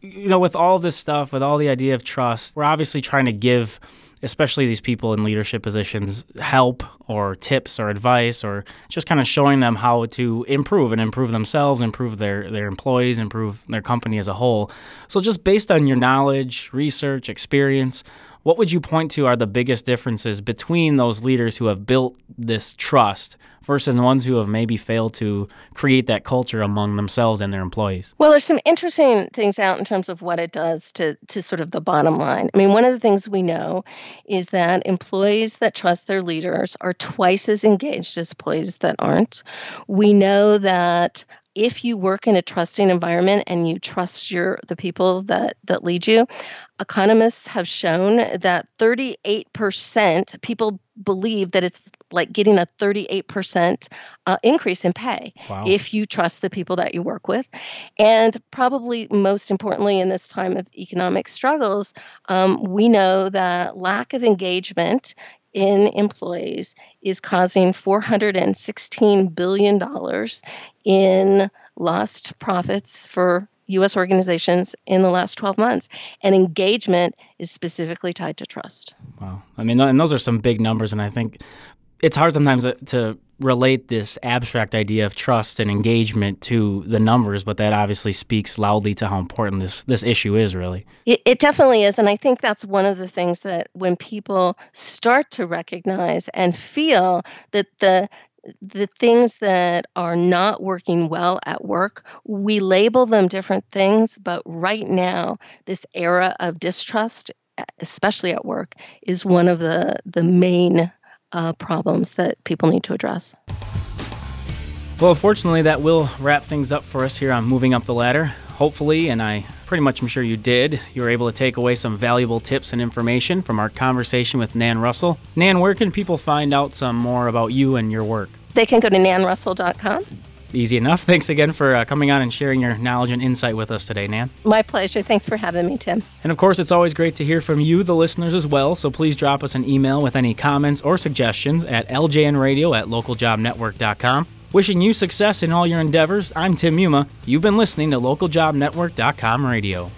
You 0.00 0.28
know, 0.28 0.38
with 0.38 0.56
all 0.56 0.78
this 0.78 0.96
stuff, 0.96 1.32
with 1.32 1.42
all 1.42 1.58
the 1.58 1.68
idea 1.68 1.94
of 1.94 2.04
trust, 2.04 2.56
we're 2.56 2.64
obviously 2.64 3.00
trying 3.00 3.26
to 3.26 3.32
give 3.32 3.78
especially 4.22 4.66
these 4.66 4.80
people 4.80 5.12
in 5.12 5.24
leadership 5.24 5.62
positions, 5.62 6.24
help 6.38 6.84
or 7.08 7.34
tips 7.34 7.80
or 7.80 7.90
advice 7.90 8.44
or 8.44 8.64
just 8.88 9.06
kind 9.06 9.20
of 9.20 9.26
showing 9.26 9.60
them 9.60 9.74
how 9.74 10.06
to 10.06 10.44
improve 10.48 10.92
and 10.92 11.00
improve 11.00 11.32
themselves, 11.32 11.80
improve 11.80 12.18
their, 12.18 12.50
their 12.50 12.66
employees, 12.66 13.18
improve 13.18 13.64
their 13.68 13.82
company 13.82 14.18
as 14.18 14.28
a 14.28 14.34
whole. 14.34 14.70
So, 15.08 15.20
just 15.20 15.42
based 15.42 15.70
on 15.70 15.86
your 15.86 15.96
knowledge, 15.96 16.70
research, 16.72 17.28
experience, 17.28 18.04
what 18.42 18.58
would 18.58 18.72
you 18.72 18.80
point 18.80 19.10
to 19.12 19.26
are 19.26 19.36
the 19.36 19.46
biggest 19.46 19.86
differences 19.86 20.40
between 20.40 20.96
those 20.96 21.22
leaders 21.22 21.56
who 21.56 21.66
have 21.66 21.86
built 21.86 22.16
this 22.36 22.74
trust 22.74 23.36
versus 23.64 23.94
the 23.94 24.02
ones 24.02 24.24
who 24.24 24.36
have 24.36 24.48
maybe 24.48 24.76
failed 24.76 25.14
to 25.14 25.48
create 25.74 26.06
that 26.06 26.24
culture 26.24 26.62
among 26.62 26.96
themselves 26.96 27.40
and 27.40 27.52
their 27.52 27.60
employees? 27.60 28.14
Well, 28.18 28.30
there's 28.30 28.44
some 28.44 28.58
interesting 28.64 29.28
things 29.32 29.58
out 29.58 29.78
in 29.78 29.84
terms 29.84 30.08
of 30.08 30.22
what 30.22 30.40
it 30.40 30.52
does 30.52 30.90
to, 30.92 31.16
to 31.28 31.42
sort 31.42 31.60
of 31.60 31.70
the 31.70 31.80
bottom 31.80 32.18
line. 32.18 32.50
I 32.52 32.58
mean, 32.58 32.70
one 32.70 32.84
of 32.84 32.92
the 32.92 33.00
things 33.00 33.28
we 33.28 33.42
know 33.42 33.84
is 34.24 34.50
that 34.50 34.84
employees 34.86 35.58
that 35.58 35.74
trust 35.74 36.06
their 36.06 36.22
leaders 36.22 36.76
are 36.80 36.92
twice 36.92 37.48
as 37.48 37.64
engaged 37.64 38.18
as 38.18 38.32
employees 38.32 38.78
that 38.78 38.96
aren't. 38.98 39.42
We 39.86 40.12
know 40.12 40.58
that 40.58 41.24
if 41.54 41.84
you 41.84 41.96
work 41.96 42.26
in 42.26 42.36
a 42.36 42.42
trusting 42.42 42.88
environment 42.88 43.44
and 43.46 43.68
you 43.68 43.78
trust 43.78 44.30
your 44.30 44.58
the 44.68 44.76
people 44.76 45.22
that 45.22 45.56
that 45.64 45.84
lead 45.84 46.06
you 46.06 46.26
economists 46.80 47.46
have 47.46 47.68
shown 47.68 48.16
that 48.38 48.66
38% 48.78 50.42
people 50.42 50.80
believe 51.02 51.52
that 51.52 51.64
it's 51.64 51.80
like 52.10 52.32
getting 52.32 52.58
a 52.58 52.66
38% 52.78 53.88
uh, 54.26 54.36
increase 54.42 54.84
in 54.84 54.92
pay 54.92 55.32
wow. 55.48 55.64
if 55.66 55.94
you 55.94 56.04
trust 56.04 56.42
the 56.42 56.50
people 56.50 56.76
that 56.76 56.94
you 56.94 57.00
work 57.00 57.28
with. 57.28 57.48
And 57.98 58.40
probably 58.50 59.06
most 59.10 59.50
importantly, 59.50 59.98
in 59.98 60.10
this 60.10 60.28
time 60.28 60.56
of 60.56 60.66
economic 60.76 61.28
struggles, 61.28 61.94
um, 62.28 62.62
we 62.64 62.88
know 62.88 63.30
that 63.30 63.78
lack 63.78 64.12
of 64.12 64.22
engagement 64.22 65.14
in 65.52 65.88
employees 65.88 66.74
is 67.02 67.20
causing 67.20 67.72
$416 67.72 69.34
billion 69.34 70.28
in 70.84 71.50
lost 71.76 72.38
profits 72.38 73.06
for 73.06 73.48
US 73.66 73.96
organizations 73.96 74.74
in 74.86 75.02
the 75.02 75.10
last 75.10 75.36
12 75.36 75.58
months. 75.58 75.88
And 76.22 76.34
engagement 76.34 77.14
is 77.38 77.50
specifically 77.50 78.12
tied 78.12 78.36
to 78.38 78.46
trust. 78.46 78.94
Wow. 79.20 79.42
I 79.56 79.62
mean, 79.62 79.80
and 79.80 79.98
those 79.98 80.12
are 80.12 80.18
some 80.18 80.38
big 80.38 80.60
numbers. 80.60 80.92
And 80.92 81.00
I 81.00 81.10
think 81.10 81.40
it's 82.02 82.16
hard 82.16 82.34
sometimes 82.34 82.66
uh, 82.66 82.74
to 82.86 83.16
relate 83.38 83.88
this 83.88 84.18
abstract 84.22 84.74
idea 84.74 85.06
of 85.06 85.14
trust 85.14 85.58
and 85.58 85.70
engagement 85.70 86.40
to 86.42 86.82
the 86.84 87.00
numbers, 87.00 87.42
but 87.44 87.56
that 87.56 87.72
obviously 87.72 88.12
speaks 88.12 88.58
loudly 88.58 88.94
to 88.94 89.08
how 89.08 89.18
important 89.18 89.62
this, 89.62 89.84
this 89.84 90.02
issue 90.02 90.36
is, 90.36 90.54
really. 90.54 90.86
It, 91.06 91.22
it 91.24 91.38
definitely 91.38 91.84
is. 91.84 91.98
And 91.98 92.08
I 92.08 92.16
think 92.16 92.40
that's 92.40 92.64
one 92.64 92.84
of 92.84 92.98
the 92.98 93.08
things 93.08 93.40
that 93.40 93.68
when 93.72 93.96
people 93.96 94.58
start 94.72 95.30
to 95.32 95.46
recognize 95.46 96.28
and 96.28 96.56
feel 96.56 97.22
that 97.52 97.66
the 97.78 98.08
the 98.60 98.88
things 98.98 99.38
that 99.38 99.86
are 99.94 100.16
not 100.16 100.64
working 100.64 101.08
well 101.08 101.38
at 101.46 101.64
work, 101.64 102.04
we 102.24 102.58
label 102.58 103.06
them 103.06 103.28
different 103.28 103.64
things. 103.70 104.18
But 104.18 104.42
right 104.44 104.88
now, 104.88 105.38
this 105.66 105.86
era 105.94 106.34
of 106.40 106.58
distrust, 106.58 107.30
especially 107.78 108.32
at 108.32 108.44
work, 108.44 108.74
is 109.02 109.24
one 109.24 109.46
of 109.46 109.60
the, 109.60 109.94
the 110.04 110.24
main 110.24 110.90
uh, 111.32 111.52
problems 111.54 112.14
that 112.14 112.42
people 112.44 112.68
need 112.68 112.82
to 112.84 112.92
address. 112.92 113.34
Well, 115.00 115.14
fortunately, 115.14 115.62
that 115.62 115.82
will 115.82 116.08
wrap 116.20 116.44
things 116.44 116.70
up 116.70 116.84
for 116.84 117.04
us 117.04 117.16
here 117.16 117.32
on 117.32 117.44
Moving 117.44 117.74
Up 117.74 117.84
the 117.86 117.94
Ladder. 117.94 118.26
Hopefully, 118.56 119.08
and 119.08 119.20
I 119.20 119.46
pretty 119.66 119.80
much 119.82 120.02
am 120.02 120.06
sure 120.06 120.22
you 120.22 120.36
did, 120.36 120.80
you 120.92 121.02
were 121.02 121.08
able 121.08 121.30
to 121.30 121.36
take 121.36 121.56
away 121.56 121.74
some 121.74 121.96
valuable 121.96 122.38
tips 122.38 122.72
and 122.72 122.82
information 122.82 123.40
from 123.40 123.58
our 123.58 123.70
conversation 123.70 124.38
with 124.38 124.54
Nan 124.54 124.78
Russell. 124.78 125.18
Nan, 125.34 125.60
where 125.60 125.74
can 125.74 125.90
people 125.90 126.18
find 126.18 126.52
out 126.52 126.74
some 126.74 126.94
more 126.94 127.26
about 127.26 127.48
you 127.48 127.76
and 127.76 127.90
your 127.90 128.04
work? 128.04 128.28
They 128.54 128.66
can 128.66 128.80
go 128.80 128.90
to 128.90 128.96
nanrussell.com. 128.96 130.04
Easy 130.54 130.76
enough. 130.76 131.02
Thanks 131.12 131.28
again 131.28 131.52
for 131.52 131.74
uh, 131.74 131.84
coming 131.84 132.10
on 132.10 132.22
and 132.22 132.32
sharing 132.32 132.60
your 132.60 132.76
knowledge 132.76 133.10
and 133.10 133.22
insight 133.22 133.56
with 133.56 133.70
us 133.70 133.86
today, 133.86 134.06
Nan. 134.06 134.30
My 134.44 134.62
pleasure. 134.62 135.02
Thanks 135.02 135.26
for 135.26 135.36
having 135.36 135.66
me, 135.66 135.78
Tim. 135.78 136.02
And 136.22 136.30
of 136.30 136.38
course, 136.38 136.58
it's 136.58 136.72
always 136.72 136.94
great 136.94 137.14
to 137.16 137.24
hear 137.24 137.40
from 137.40 137.60
you, 137.60 137.82
the 137.82 137.94
listeners, 137.94 138.34
as 138.34 138.46
well. 138.46 138.74
So 138.74 138.90
please 138.90 139.16
drop 139.16 139.42
us 139.42 139.54
an 139.54 139.68
email 139.68 140.02
with 140.02 140.16
any 140.16 140.34
comments 140.34 140.82
or 140.82 140.98
suggestions 140.98 141.64
at 141.64 141.88
ljnradio 141.88 142.76
at 142.76 142.86
localjobnetwork.com. 142.86 144.26
Wishing 144.52 144.82
you 144.82 144.92
success 144.92 145.42
in 145.42 145.50
all 145.50 145.66
your 145.66 145.80
endeavors, 145.80 146.30
I'm 146.36 146.56
Tim 146.56 146.76
Muma. 146.76 147.08
You've 147.24 147.40
been 147.40 147.56
listening 147.56 147.90
to 147.92 147.98
localjobnetwork.com 147.98 149.46
radio. 149.46 149.90